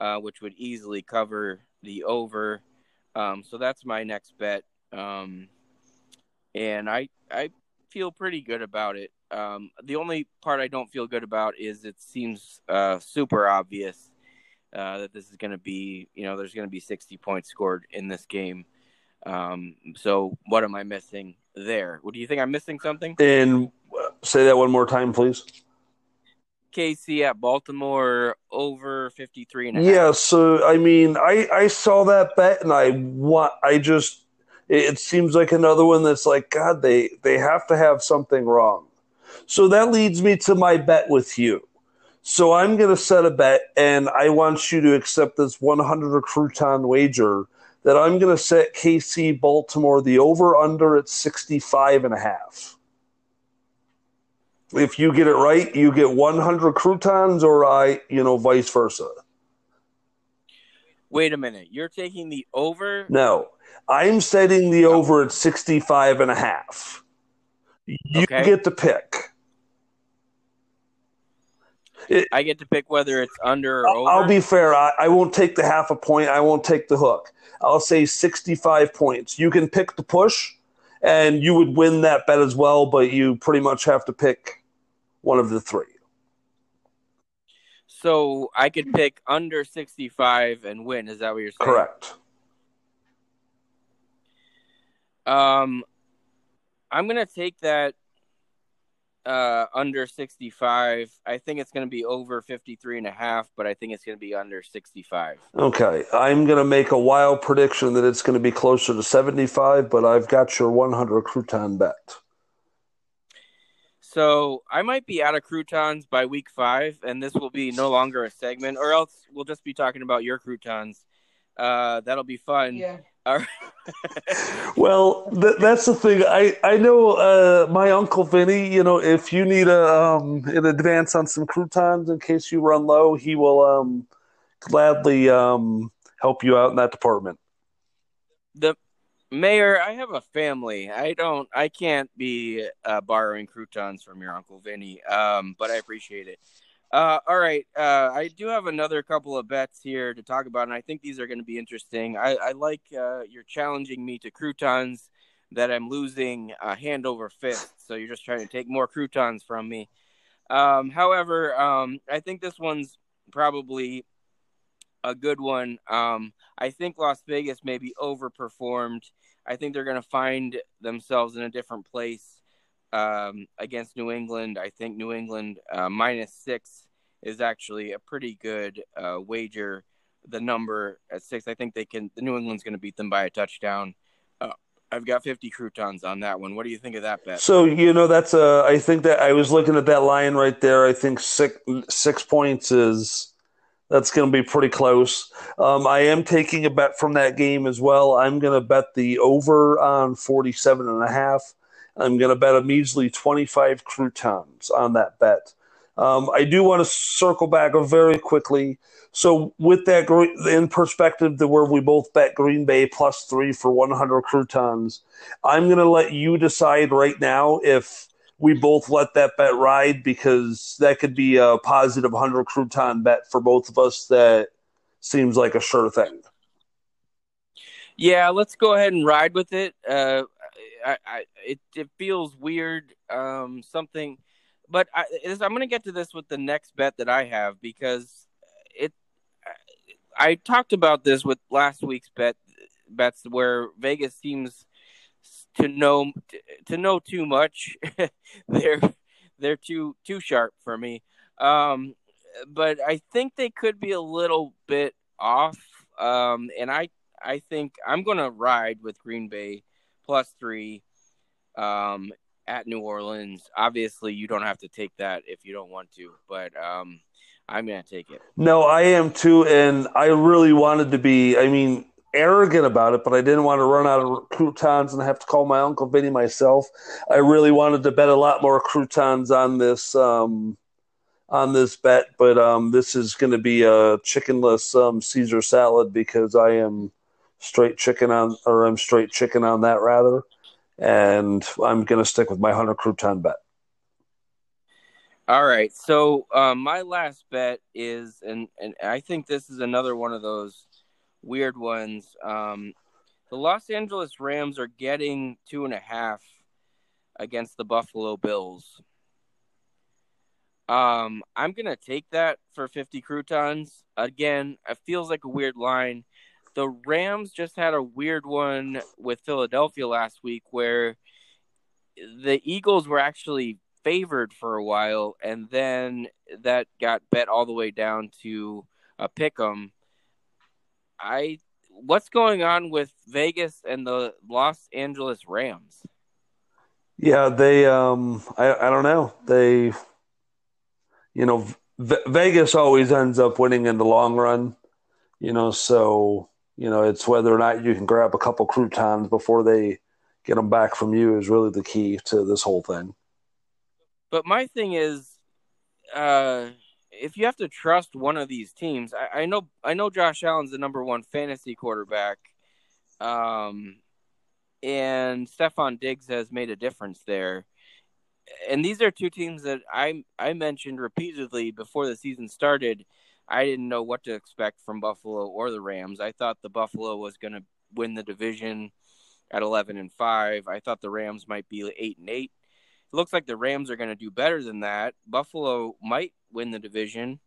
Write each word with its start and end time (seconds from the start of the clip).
uh, 0.00 0.16
which 0.16 0.40
would 0.40 0.54
easily 0.56 1.02
cover 1.02 1.60
the 1.82 2.04
over. 2.04 2.62
Um, 3.14 3.42
so 3.42 3.58
that's 3.58 3.84
my 3.84 4.04
next 4.04 4.36
bet. 4.38 4.64
Um, 4.92 5.48
and 6.54 6.88
I 6.88 7.08
I 7.30 7.50
feel 7.90 8.10
pretty 8.10 8.40
good 8.40 8.62
about 8.62 8.96
it. 8.96 9.10
Um, 9.30 9.70
the 9.82 9.96
only 9.96 10.28
part 10.42 10.60
I 10.60 10.68
don't 10.68 10.90
feel 10.90 11.06
good 11.06 11.22
about 11.22 11.54
is 11.58 11.84
it 11.84 12.00
seems 12.00 12.60
uh, 12.68 12.98
super 12.98 13.48
obvious 13.48 14.10
uh, 14.74 14.98
that 14.98 15.12
this 15.12 15.30
is 15.30 15.36
going 15.36 15.50
to 15.50 15.58
be, 15.58 16.08
you 16.14 16.24
know, 16.24 16.36
there's 16.36 16.54
going 16.54 16.66
to 16.66 16.70
be 16.70 16.80
60 16.80 17.16
points 17.18 17.48
scored 17.48 17.86
in 17.90 18.08
this 18.08 18.26
game. 18.26 18.64
Um, 19.24 19.76
so 19.96 20.36
what 20.46 20.64
am 20.64 20.74
I 20.74 20.82
missing 20.82 21.36
there? 21.54 22.00
What 22.02 22.14
do 22.14 22.20
you 22.20 22.26
think 22.26 22.40
I'm 22.40 22.50
missing 22.50 22.80
something? 22.80 23.14
And 23.20 23.70
uh, 23.96 24.08
say 24.22 24.44
that 24.46 24.56
one 24.56 24.70
more 24.70 24.86
time, 24.86 25.12
please. 25.12 25.44
KC 26.72 27.22
at 27.22 27.40
Baltimore 27.40 28.36
over 28.50 29.10
53 29.10 29.68
and 29.68 29.78
a 29.78 29.80
half. 29.82 29.90
Yeah, 29.90 30.12
so 30.12 30.66
I 30.66 30.78
mean, 30.78 31.16
I 31.16 31.48
I 31.52 31.66
saw 31.68 32.04
that 32.04 32.36
bet 32.36 32.62
and 32.62 32.72
I 32.72 32.90
want 32.90 33.52
I 33.62 33.78
just 33.78 34.22
it, 34.68 34.98
seems 34.98 35.34
like 35.34 35.52
another 35.52 35.84
one 35.84 36.02
that's 36.02 36.26
like, 36.26 36.50
God, 36.50 36.82
they 36.82 37.10
they 37.22 37.38
have 37.38 37.66
to 37.66 37.76
have 37.76 38.02
something 38.02 38.44
wrong. 38.44 38.86
So 39.46 39.68
that 39.68 39.90
leads 39.90 40.22
me 40.22 40.36
to 40.38 40.54
my 40.54 40.76
bet 40.76 41.08
with 41.10 41.38
you. 41.38 41.68
So 42.22 42.52
I'm 42.52 42.76
going 42.76 42.90
to 42.90 42.96
set 42.96 43.26
a 43.26 43.30
bet, 43.30 43.62
and 43.76 44.08
I 44.08 44.28
want 44.28 44.70
you 44.70 44.80
to 44.80 44.94
accept 44.94 45.36
this 45.36 45.60
100 45.60 46.22
crouton 46.22 46.86
wager 46.86 47.44
that 47.82 47.96
I'm 47.96 48.18
going 48.18 48.34
to 48.34 48.42
set 48.42 48.74
KC 48.74 49.40
Baltimore 49.40 50.00
the 50.00 50.18
over 50.20 50.56
under 50.56 50.96
at 50.96 51.08
65 51.08 52.04
and 52.04 52.14
a 52.14 52.20
half. 52.20 52.76
If 54.74 54.98
you 54.98 55.12
get 55.12 55.26
it 55.26 55.34
right, 55.34 55.74
you 55.74 55.92
get 55.92 56.14
100 56.14 56.72
croutons, 56.74 57.44
or 57.44 57.64
I, 57.64 58.00
you 58.08 58.24
know, 58.24 58.36
vice 58.38 58.70
versa. 58.70 59.08
Wait 61.10 61.32
a 61.32 61.36
minute. 61.36 61.68
You're 61.70 61.90
taking 61.90 62.30
the 62.30 62.46
over? 62.54 63.04
No. 63.10 63.48
I'm 63.88 64.20
setting 64.20 64.70
the 64.70 64.86
oh. 64.86 64.94
over 64.94 65.22
at 65.22 65.32
65 65.32 66.20
and 66.20 66.30
a 66.30 66.34
half. 66.34 67.02
You 67.86 68.22
okay. 68.22 68.44
get 68.44 68.64
to 68.64 68.70
pick. 68.70 69.16
It, 72.08 72.28
I 72.32 72.42
get 72.42 72.58
to 72.60 72.66
pick 72.66 72.90
whether 72.90 73.22
it's 73.22 73.36
under 73.44 73.82
or 73.82 73.88
over. 73.88 74.10
I'll 74.10 74.26
be 74.26 74.40
fair. 74.40 74.74
I, 74.74 74.92
I, 74.98 75.08
won't 75.08 75.32
take 75.34 75.54
the 75.54 75.64
half 75.64 75.90
a 75.90 75.96
point. 75.96 76.28
I 76.28 76.40
won't 76.40 76.64
take 76.64 76.88
the 76.88 76.96
hook. 76.96 77.32
I'll 77.60 77.80
say 77.80 78.06
65 78.06 78.92
points. 78.92 79.38
You 79.38 79.50
can 79.50 79.68
pick 79.68 79.96
the 79.96 80.02
push, 80.02 80.52
and 81.02 81.42
you 81.42 81.54
would 81.54 81.76
win 81.76 82.00
that 82.00 82.26
bet 82.26 82.40
as 82.40 82.56
well, 82.56 82.86
but 82.86 83.12
you 83.12 83.36
pretty 83.36 83.60
much 83.60 83.84
have 83.84 84.04
to 84.06 84.12
pick 84.12 84.61
one 85.22 85.38
of 85.38 85.48
the 85.50 85.60
three. 85.60 85.86
So 87.86 88.50
I 88.56 88.68
could 88.68 88.92
pick 88.92 89.20
under 89.26 89.64
65 89.64 90.64
and 90.64 90.84
win. 90.84 91.08
Is 91.08 91.18
that 91.20 91.32
what 91.32 91.40
you're 91.40 91.50
saying? 91.52 91.70
Correct. 91.70 92.14
Um, 95.26 95.84
I'm 96.90 97.06
gonna 97.08 97.26
take 97.26 97.58
that. 97.60 97.94
uh, 99.24 99.66
under 99.72 100.04
65. 100.04 101.12
I 101.24 101.38
think 101.38 101.60
it's 101.60 101.70
going 101.70 101.86
to 101.86 101.90
be 101.90 102.04
over 102.04 102.42
53 102.42 102.98
and 102.98 103.06
a 103.06 103.12
half, 103.12 103.48
but 103.56 103.68
I 103.68 103.74
think 103.74 103.92
it's 103.92 104.04
going 104.04 104.16
to 104.16 104.20
be 104.20 104.34
under 104.34 104.64
65. 104.64 105.38
Okay. 105.56 106.04
I'm 106.12 106.44
going 106.44 106.58
to 106.58 106.64
make 106.64 106.90
a 106.90 106.98
wild 106.98 107.40
prediction 107.40 107.92
that 107.94 108.04
it's 108.04 108.20
going 108.20 108.34
to 108.34 108.40
be 108.40 108.50
closer 108.50 108.92
to 108.92 109.02
75, 109.02 109.88
but 109.88 110.04
I've 110.04 110.26
got 110.26 110.58
your 110.58 110.72
100 110.72 111.22
crouton 111.22 111.78
bet. 111.78 112.16
So 114.12 114.62
I 114.70 114.82
might 114.82 115.06
be 115.06 115.22
out 115.22 115.34
of 115.34 115.42
croutons 115.42 116.04
by 116.04 116.26
week 116.26 116.50
five, 116.50 116.98
and 117.02 117.22
this 117.22 117.32
will 117.32 117.48
be 117.48 117.70
no 117.70 117.88
longer 117.88 118.24
a 118.24 118.30
segment, 118.30 118.76
or 118.76 118.92
else 118.92 119.14
we'll 119.32 119.46
just 119.46 119.64
be 119.64 119.72
talking 119.72 120.02
about 120.02 120.22
your 120.22 120.38
croutons. 120.38 121.06
Uh, 121.56 122.00
that'll 122.00 122.22
be 122.22 122.36
fun. 122.36 122.76
Yeah. 122.76 122.98
well, 124.76 125.30
th- 125.30 125.56
that's 125.60 125.86
the 125.86 125.94
thing. 125.94 126.24
I 126.28 126.58
I 126.62 126.76
know 126.76 127.12
uh, 127.12 127.66
my 127.70 127.90
uncle 127.92 128.24
Vinny. 128.24 128.74
You 128.74 128.84
know, 128.84 129.00
if 129.00 129.32
you 129.32 129.46
need 129.46 129.68
a 129.68 129.88
um, 129.88 130.44
an 130.46 130.66
advance 130.66 131.14
on 131.14 131.26
some 131.26 131.46
croutons 131.46 132.10
in 132.10 132.18
case 132.18 132.52
you 132.52 132.60
run 132.60 132.84
low, 132.84 133.14
he 133.14 133.34
will 133.34 133.62
um, 133.62 134.06
gladly 134.60 135.30
um, 135.30 135.90
help 136.20 136.44
you 136.44 136.58
out 136.58 136.70
in 136.70 136.76
that 136.76 136.90
department. 136.90 137.38
The 138.56 138.74
mayor, 139.32 139.80
I 139.80 139.92
have 139.92 140.12
a 140.12 140.20
family. 140.20 140.90
I 140.90 141.14
don't. 141.14 141.48
I 141.54 141.68
can't 141.68 142.10
be 142.16 142.68
uh, 142.84 143.00
borrowing 143.00 143.46
croutons 143.46 144.02
from 144.02 144.20
your 144.20 144.34
uncle 144.34 144.60
Vinny. 144.60 145.02
Um, 145.04 145.56
but 145.58 145.70
I 145.70 145.76
appreciate 145.76 146.28
it. 146.28 146.38
Uh, 146.92 147.18
all 147.26 147.38
right. 147.38 147.66
Uh, 147.76 148.10
I 148.12 148.28
do 148.28 148.48
have 148.48 148.66
another 148.66 149.02
couple 149.02 149.36
of 149.36 149.48
bets 149.48 149.80
here 149.82 150.12
to 150.12 150.22
talk 150.22 150.46
about, 150.46 150.64
and 150.64 150.74
I 150.74 150.82
think 150.82 151.00
these 151.00 151.18
are 151.18 151.26
going 151.26 151.38
to 151.38 151.44
be 151.44 151.58
interesting. 151.58 152.18
I, 152.18 152.36
I 152.36 152.52
like 152.52 152.82
uh, 152.96 153.22
you're 153.22 153.44
challenging 153.44 154.04
me 154.04 154.18
to 154.18 154.30
croutons 154.30 155.08
that 155.52 155.70
I'm 155.70 155.88
losing 155.88 156.52
uh, 156.60 156.76
hand 156.76 157.06
over 157.06 157.30
fist. 157.30 157.86
So 157.86 157.94
you're 157.94 158.08
just 158.08 158.24
trying 158.24 158.40
to 158.40 158.46
take 158.46 158.68
more 158.68 158.86
croutons 158.86 159.42
from 159.42 159.68
me. 159.68 159.88
Um, 160.50 160.90
however, 160.90 161.58
um, 161.58 161.98
I 162.10 162.20
think 162.20 162.42
this 162.42 162.58
one's 162.58 162.98
probably 163.30 164.04
a 165.04 165.14
good 165.14 165.40
one. 165.40 165.78
Um, 165.88 166.32
I 166.58 166.70
think 166.70 166.96
Las 166.98 167.22
Vegas 167.26 167.58
maybe 167.64 167.92
overperformed. 168.00 169.02
I 169.46 169.56
think 169.56 169.74
they're 169.74 169.84
going 169.84 170.00
to 170.00 170.08
find 170.08 170.56
themselves 170.80 171.36
in 171.36 171.42
a 171.42 171.50
different 171.50 171.90
place 171.90 172.40
um, 172.92 173.46
against 173.58 173.96
New 173.96 174.10
England. 174.10 174.58
I 174.58 174.70
think 174.70 174.96
New 174.96 175.12
England 175.12 175.58
uh, 175.72 175.88
minus 175.88 176.32
six 176.32 176.86
is 177.22 177.40
actually 177.40 177.92
a 177.92 177.98
pretty 177.98 178.38
good 178.40 178.82
uh, 178.96 179.18
wager. 179.20 179.84
The 180.28 180.40
number 180.40 181.00
at 181.10 181.22
six, 181.22 181.48
I 181.48 181.54
think 181.54 181.74
they 181.74 181.84
can. 181.84 182.10
The 182.14 182.22
New 182.22 182.36
England's 182.36 182.62
going 182.62 182.74
to 182.74 182.78
beat 182.78 182.96
them 182.96 183.10
by 183.10 183.24
a 183.24 183.30
touchdown. 183.30 183.94
Uh, 184.40 184.52
I've 184.92 185.06
got 185.06 185.24
50 185.24 185.50
croutons 185.50 186.04
on 186.04 186.20
that 186.20 186.38
one. 186.38 186.54
What 186.54 186.64
do 186.64 186.70
you 186.70 186.78
think 186.78 186.94
of 186.94 187.02
that 187.02 187.24
bet? 187.24 187.40
So 187.40 187.64
you 187.64 187.92
know 187.92 188.06
that's 188.06 188.34
a. 188.34 188.64
I 188.66 188.78
think 188.78 189.02
that 189.02 189.20
I 189.20 189.32
was 189.32 189.50
looking 189.50 189.74
at 189.74 189.86
that 189.86 190.02
line 190.02 190.34
right 190.34 190.60
there. 190.60 190.86
I 190.86 190.92
think 190.92 191.18
six 191.18 191.58
six 191.88 192.22
points 192.22 192.70
is 192.70 193.31
that's 193.92 194.10
going 194.10 194.32
to 194.32 194.42
be 194.42 194.42
pretty 194.42 194.70
close. 194.70 195.30
Um, 195.58 195.86
I 195.86 196.00
am 196.00 196.24
taking 196.24 196.64
a 196.64 196.70
bet 196.70 196.98
from 196.98 197.12
that 197.12 197.36
game 197.36 197.66
as 197.66 197.78
well. 197.78 198.14
I'm 198.14 198.38
going 198.38 198.58
to 198.58 198.66
bet 198.66 198.94
the 198.94 199.18
over 199.18 199.78
on 199.78 200.14
47 200.14 200.88
and 200.88 201.02
a 201.02 201.12
half. 201.12 201.52
I'm 201.98 202.16
going 202.16 202.30
to 202.30 202.36
bet 202.36 202.56
a 202.56 202.62
measly 202.62 203.10
25 203.10 203.84
croutons 203.84 204.70
on 204.70 204.94
that 204.94 205.18
bet. 205.18 205.52
Um, 205.98 206.30
I 206.30 206.44
do 206.44 206.64
want 206.64 206.80
to 206.80 206.86
circle 206.86 207.46
back 207.46 207.72
very 207.84 208.18
quickly. 208.18 208.78
So, 209.14 209.52
with 209.58 209.84
that 209.84 210.08
in 210.50 210.68
perspective, 210.68 211.36
to 211.36 211.46
where 211.46 211.66
we 211.66 211.80
both 211.80 212.14
bet 212.14 212.34
Green 212.34 212.64
Bay 212.64 212.86
plus 212.86 213.26
three 213.28 213.52
for 213.52 213.70
100 213.70 214.22
croutons, 214.22 215.02
I'm 215.44 215.66
going 215.66 215.76
to 215.76 215.88
let 215.88 216.14
you 216.14 216.38
decide 216.38 216.92
right 216.92 217.20
now 217.20 217.60
if 217.62 218.08
we 218.38 218.54
both 218.54 218.88
let 218.88 219.14
that 219.14 219.32
bet 219.36 219.54
ride 219.54 220.02
because 220.02 220.76
that 220.80 220.98
could 220.98 221.14
be 221.14 221.36
a 221.36 221.58
positive 221.62 222.12
100 222.12 222.46
crouton 222.46 223.02
bet 223.02 223.30
for 223.30 223.40
both 223.40 223.68
of 223.68 223.78
us. 223.78 224.06
That 224.06 224.48
seems 225.00 225.36
like 225.36 225.54
a 225.54 225.60
sure 225.60 225.90
thing. 225.90 226.22
Yeah, 227.96 228.30
let's 228.30 228.56
go 228.56 228.74
ahead 228.74 228.92
and 228.92 229.06
ride 229.06 229.34
with 229.34 229.52
it. 229.52 229.74
Uh, 229.88 230.22
I, 230.84 230.96
I 231.06 231.24
it 231.46 231.60
it 231.76 231.88
feels 231.98 232.36
weird. 232.36 232.92
Um, 233.10 233.62
something, 233.62 234.18
but 234.68 234.88
I, 234.94 235.04
I'm 235.24 235.50
going 235.50 235.60
to 235.60 235.66
get 235.66 235.84
to 235.84 235.92
this 235.92 236.14
with 236.14 236.28
the 236.28 236.38
next 236.38 236.74
bet 236.74 236.96
that 236.96 237.08
I 237.08 237.24
have 237.24 237.60
because 237.60 238.26
it. 238.74 238.92
I 240.16 240.34
talked 240.34 240.72
about 240.72 241.04
this 241.04 241.24
with 241.24 241.38
last 241.50 241.82
week's 241.82 242.10
bet 242.14 242.36
bets 242.88 243.22
where 243.28 243.68
Vegas 243.78 244.14
seems 244.14 244.66
to 245.56 245.68
know 245.68 246.12
to 246.66 246.76
know 246.76 246.98
too 246.98 247.26
much. 247.26 247.76
they're 248.48 248.80
they're 249.38 249.56
too 249.56 249.96
too 250.06 250.20
sharp 250.20 250.54
for 250.64 250.76
me. 250.76 251.02
Um, 251.38 251.94
but 252.46 252.78
I 252.86 253.00
think 253.12 253.34
they 253.36 253.50
could 253.50 253.80
be 253.80 253.92
a 253.92 254.00
little 254.00 254.54
bit 254.66 254.94
off. 255.18 255.58
Um, 255.98 256.50
and 256.58 256.70
I 256.70 256.88
I 257.22 257.40
think 257.50 257.74
I'm 257.86 258.02
to 258.18 258.30
ride 258.30 258.78
with 258.82 258.98
Green 258.98 259.28
Bay 259.28 259.62
plus 260.04 260.32
three 260.38 260.82
um, 261.56 262.10
at 262.46 262.66
New 262.66 262.80
Orleans. 262.80 263.42
Obviously, 263.56 264.12
you 264.12 264.26
don't 264.26 264.42
have 264.42 264.58
to 264.58 264.68
take 264.68 264.92
that 264.98 265.22
if 265.26 265.44
you 265.44 265.52
don't 265.52 265.70
want 265.70 265.92
to, 265.92 266.12
but 266.28 266.52
um, 266.56 267.00
I'm 267.48 267.66
to 267.82 267.88
take 267.88 268.10
it. 268.10 268.20
No, 268.36 268.62
I 268.62 268.82
am 268.82 269.12
too. 269.12 269.46
And 269.46 269.88
I 269.94 270.06
really 270.06 270.52
wanted 270.52 270.90
to 270.92 270.98
be, 270.98 271.36
I 271.36 271.48
mean, 271.48 271.84
arrogant 272.14 272.66
about 272.66 272.94
it, 272.94 273.04
but 273.04 273.14
I 273.14 273.20
didn't 273.20 273.44
want 273.44 273.58
to 273.60 273.64
run 273.64 273.86
out 273.86 274.00
of 274.00 274.28
croutons 274.28 274.92
and 274.92 275.02
have 275.02 275.18
to 275.18 275.26
call 275.26 275.46
my 275.46 275.60
Uncle 275.60 275.86
Vinny 275.86 276.10
myself. 276.10 276.66
I 277.10 277.16
really 277.16 277.50
wanted 277.50 277.82
to 277.84 277.92
bet 277.92 278.08
a 278.08 278.16
lot 278.16 278.42
more 278.42 278.60
croutons 278.60 279.30
on 279.30 279.58
this. 279.58 279.94
Um, 279.94 280.56
on 281.32 281.54
this 281.54 281.76
bet, 281.76 282.08
but 282.18 282.36
um, 282.36 282.72
this 282.72 282.94
is 282.94 283.14
going 283.14 283.30
to 283.30 283.38
be 283.38 283.62
a 283.62 283.96
chickenless 283.98 284.74
um, 284.74 285.00
Caesar 285.00 285.40
salad 285.40 285.90
because 285.90 286.34
I 286.34 286.50
am 286.50 286.92
straight 287.38 287.78
chicken 287.78 288.10
on, 288.10 288.36
or 288.44 288.66
I'm 288.66 288.76
straight 288.76 289.10
chicken 289.10 289.42
on 289.42 289.62
that 289.62 289.80
rather, 289.80 290.22
and 290.78 291.42
I'm 291.64 291.84
going 291.84 292.00
to 292.00 292.04
stick 292.04 292.28
with 292.28 292.38
my 292.38 292.52
hundred 292.52 292.76
crouton 292.76 293.22
bet. 293.22 293.36
All 295.26 295.46
right, 295.46 295.72
so 295.72 296.26
um, 296.34 296.58
my 296.58 296.82
last 296.82 297.24
bet 297.30 297.60
is, 297.74 298.22
and 298.26 298.48
and 298.60 298.74
I 298.82 299.00
think 299.00 299.26
this 299.26 299.48
is 299.48 299.60
another 299.60 299.96
one 299.96 300.12
of 300.12 300.20
those 300.20 300.66
weird 301.22 301.56
ones. 301.56 302.14
Um, 302.22 302.72
the 303.30 303.36
Los 303.36 303.70
Angeles 303.70 304.20
Rams 304.20 304.58
are 304.58 304.66
getting 304.66 305.36
two 305.48 305.64
and 305.64 305.74
a 305.74 305.78
half 305.78 306.22
against 307.18 307.56
the 307.56 307.64
Buffalo 307.64 308.16
Bills. 308.16 308.80
Um, 310.68 311.22
I'm 311.34 311.52
gonna 311.52 311.76
take 311.76 312.06
that 312.10 312.38
for 312.54 312.68
50 312.68 313.00
croutons. 313.00 313.84
Again, 313.96 314.56
it 314.68 314.78
feels 314.86 315.10
like 315.10 315.24
a 315.24 315.28
weird 315.28 315.56
line 315.56 316.04
the 316.54 316.68
Rams 316.86 317.32
just 317.32 317.56
had 317.56 317.74
a 317.74 317.82
weird 317.82 318.26
one 318.26 318.80
with 318.98 319.20
Philadelphia 319.20 319.86
last 319.86 320.20
week 320.22 320.42
where 320.50 320.96
the 321.96 322.40
Eagles 322.44 322.88
were 322.88 322.98
actually 322.98 323.58
favored 323.84 324.32
for 324.32 324.56
a 324.56 324.64
while 324.64 325.16
and 325.22 325.48
then 325.50 326.06
that 326.40 326.66
got 326.80 327.02
bet 327.10 327.28
all 327.28 327.46
the 327.46 327.52
way 327.52 327.70
down 327.70 328.10
to 328.22 328.64
a 328.98 329.08
pick 329.08 329.34
'em. 329.40 329.72
I 331.02 331.38
what's 331.68 332.08
going 332.08 332.42
on 332.42 332.70
with 332.70 332.92
Vegas 333.06 333.60
and 333.68 333.86
the 333.86 334.14
Los 334.28 334.68
Angeles 334.72 335.20
Rams? 335.26 335.82
Yeah, 336.98 337.28
they 337.28 337.66
um 337.66 338.22
I 338.36 338.54
I 338.54 338.70
don't 338.70 338.84
know. 338.84 339.12
They 339.26 339.72
you 341.14 341.26
know 341.26 341.46
v- 341.78 341.96
Vegas 342.06 342.54
always 342.54 342.92
ends 342.92 343.18
up 343.18 343.38
winning 343.38 343.66
in 343.66 343.78
the 343.78 343.84
long 343.84 344.14
run. 344.14 344.56
You 345.18 345.32
know, 345.32 345.50
so 345.50 346.30
you 346.56 346.70
know, 346.70 346.82
it's 346.82 347.08
whether 347.08 347.34
or 347.34 347.38
not 347.38 347.64
you 347.64 347.74
can 347.74 347.86
grab 347.86 348.14
a 348.14 348.18
couple 348.18 348.46
croutons 348.46 349.08
before 349.08 349.42
they 349.42 349.78
get 350.24 350.36
them 350.36 350.50
back 350.50 350.76
from 350.76 350.94
you 350.94 351.18
is 351.18 351.28
really 351.28 351.50
the 351.50 351.62
key 351.62 351.98
to 352.04 352.24
this 352.24 352.42
whole 352.42 352.62
thing. 352.62 352.94
But 354.10 354.26
my 354.26 354.46
thing 354.46 354.74
is, 354.74 355.10
uh, 355.94 356.50
if 356.92 357.16
you 357.16 357.24
have 357.26 357.36
to 357.36 357.48
trust 357.48 357.96
one 357.96 358.16
of 358.16 358.28
these 358.28 358.52
teams, 358.52 358.94
I, 358.94 359.22
I 359.22 359.26
know 359.26 359.48
I 359.64 359.74
know 359.74 359.90
Josh 359.90 360.22
Allen's 360.22 360.50
the 360.50 360.58
number 360.58 360.84
one 360.84 361.02
fantasy 361.02 361.54
quarterback, 361.54 362.18
um, 363.00 363.76
and 364.62 365.26
Stefon 365.26 365.80
Diggs 365.80 366.06
has 366.08 366.30
made 366.30 366.50
a 366.50 366.56
difference 366.56 367.02
there. 367.06 367.44
And 368.48 368.64
these 368.64 368.80
are 368.80 368.90
two 368.90 369.10
teams 369.10 369.42
that 369.42 369.60
I 369.72 370.04
I 370.18 370.32
mentioned 370.34 370.80
repeatedly 370.80 371.50
before 371.50 371.86
the 371.86 371.96
season 371.96 372.28
started 372.28 372.84
I 373.28 373.44
didn't 373.44 373.68
know 373.68 373.82
what 373.82 374.04
to 374.04 374.14
expect 374.14 374.60
from 374.64 374.80
Buffalo 374.80 375.26
or 375.26 375.50
the 375.50 375.60
Rams. 375.60 376.00
I 376.00 376.12
thought 376.12 376.38
the 376.42 376.50
Buffalo 376.50 376.96
was 376.96 377.16
going 377.16 377.32
to 377.32 377.42
win 377.74 377.94
the 377.94 378.02
division 378.02 378.72
at 379.30 379.42
11 379.42 379.76
and 379.78 379.92
5. 379.92 380.48
I 380.48 380.60
thought 380.60 380.80
the 380.80 380.90
Rams 380.90 381.26
might 381.26 381.48
be 381.48 381.70
8 381.76 381.98
and 381.98 382.10
8. 382.10 382.24
It 382.24 382.30
looks 382.96 383.12
like 383.12 383.26
the 383.26 383.36
Rams 383.36 383.70
are 383.70 383.76
going 383.76 383.88
to 383.88 383.96
do 383.96 384.10
better 384.10 384.42
than 384.42 384.60
that. 384.60 384.94
Buffalo 385.06 385.76
might 385.82 386.12
win 386.32 386.50
the 386.50 386.58
division. 386.58 387.20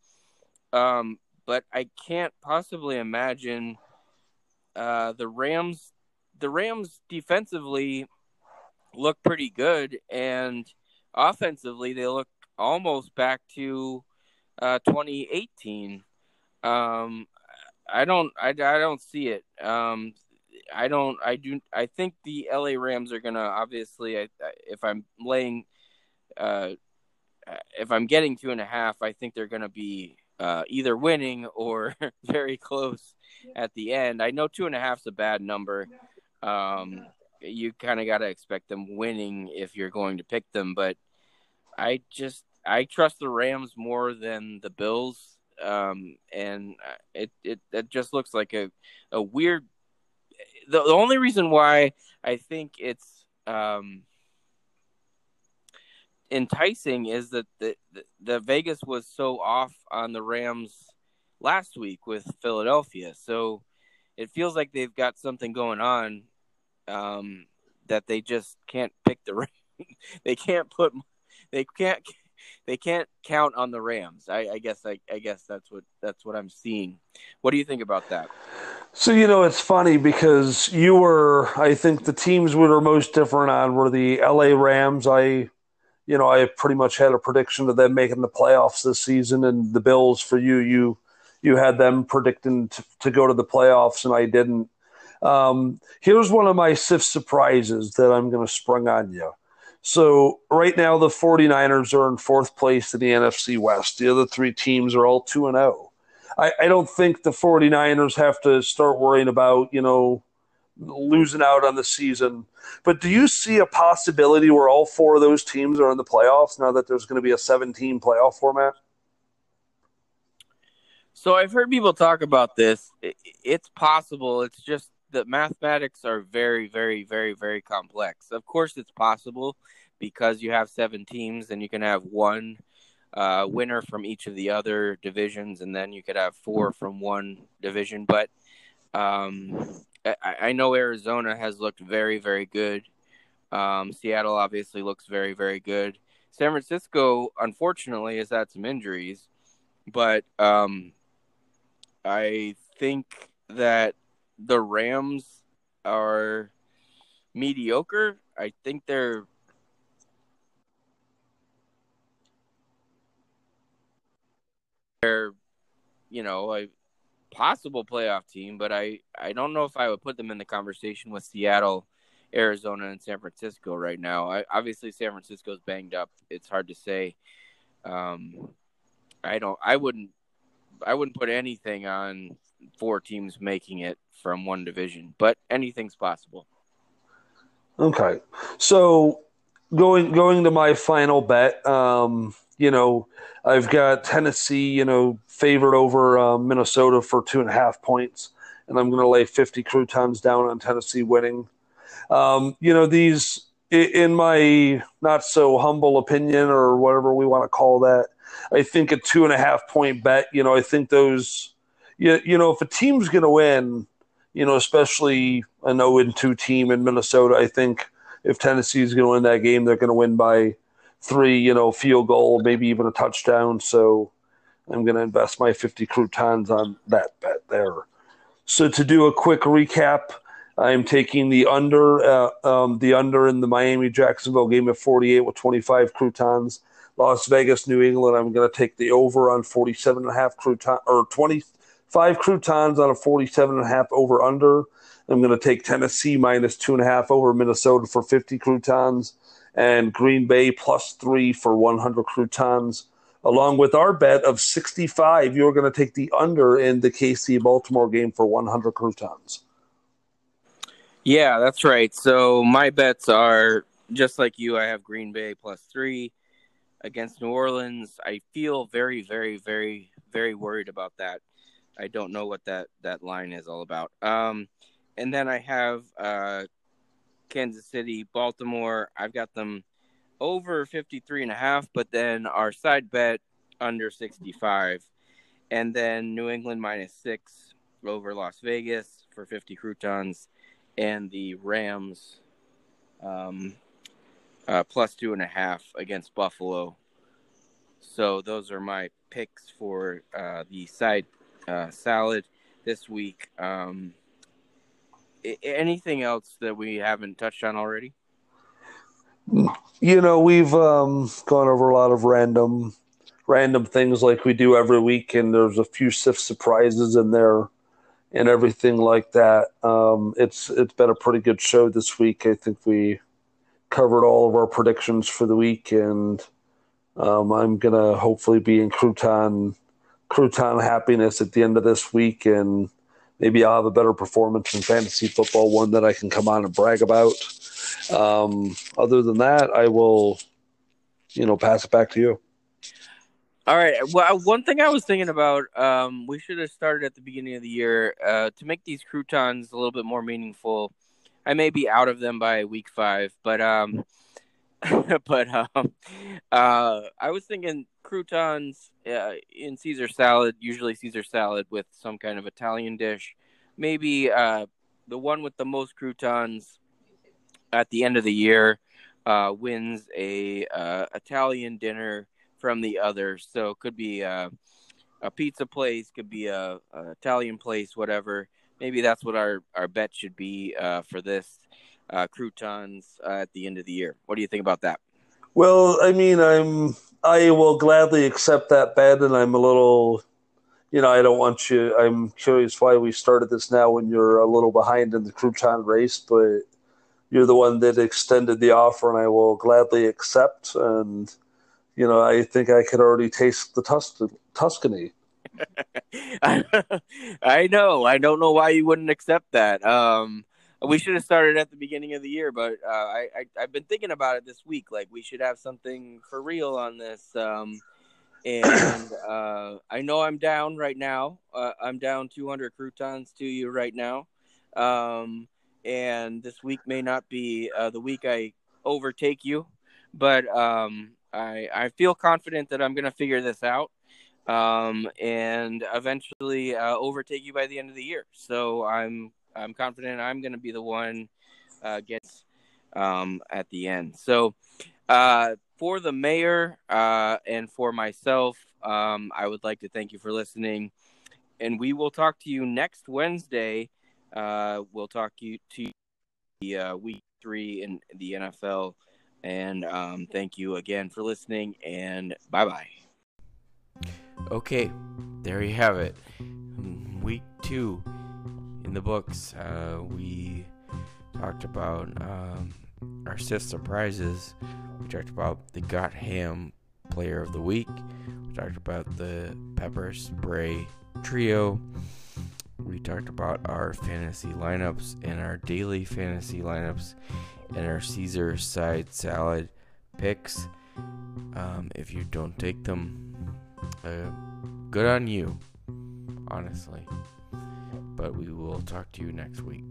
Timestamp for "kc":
256.92-257.42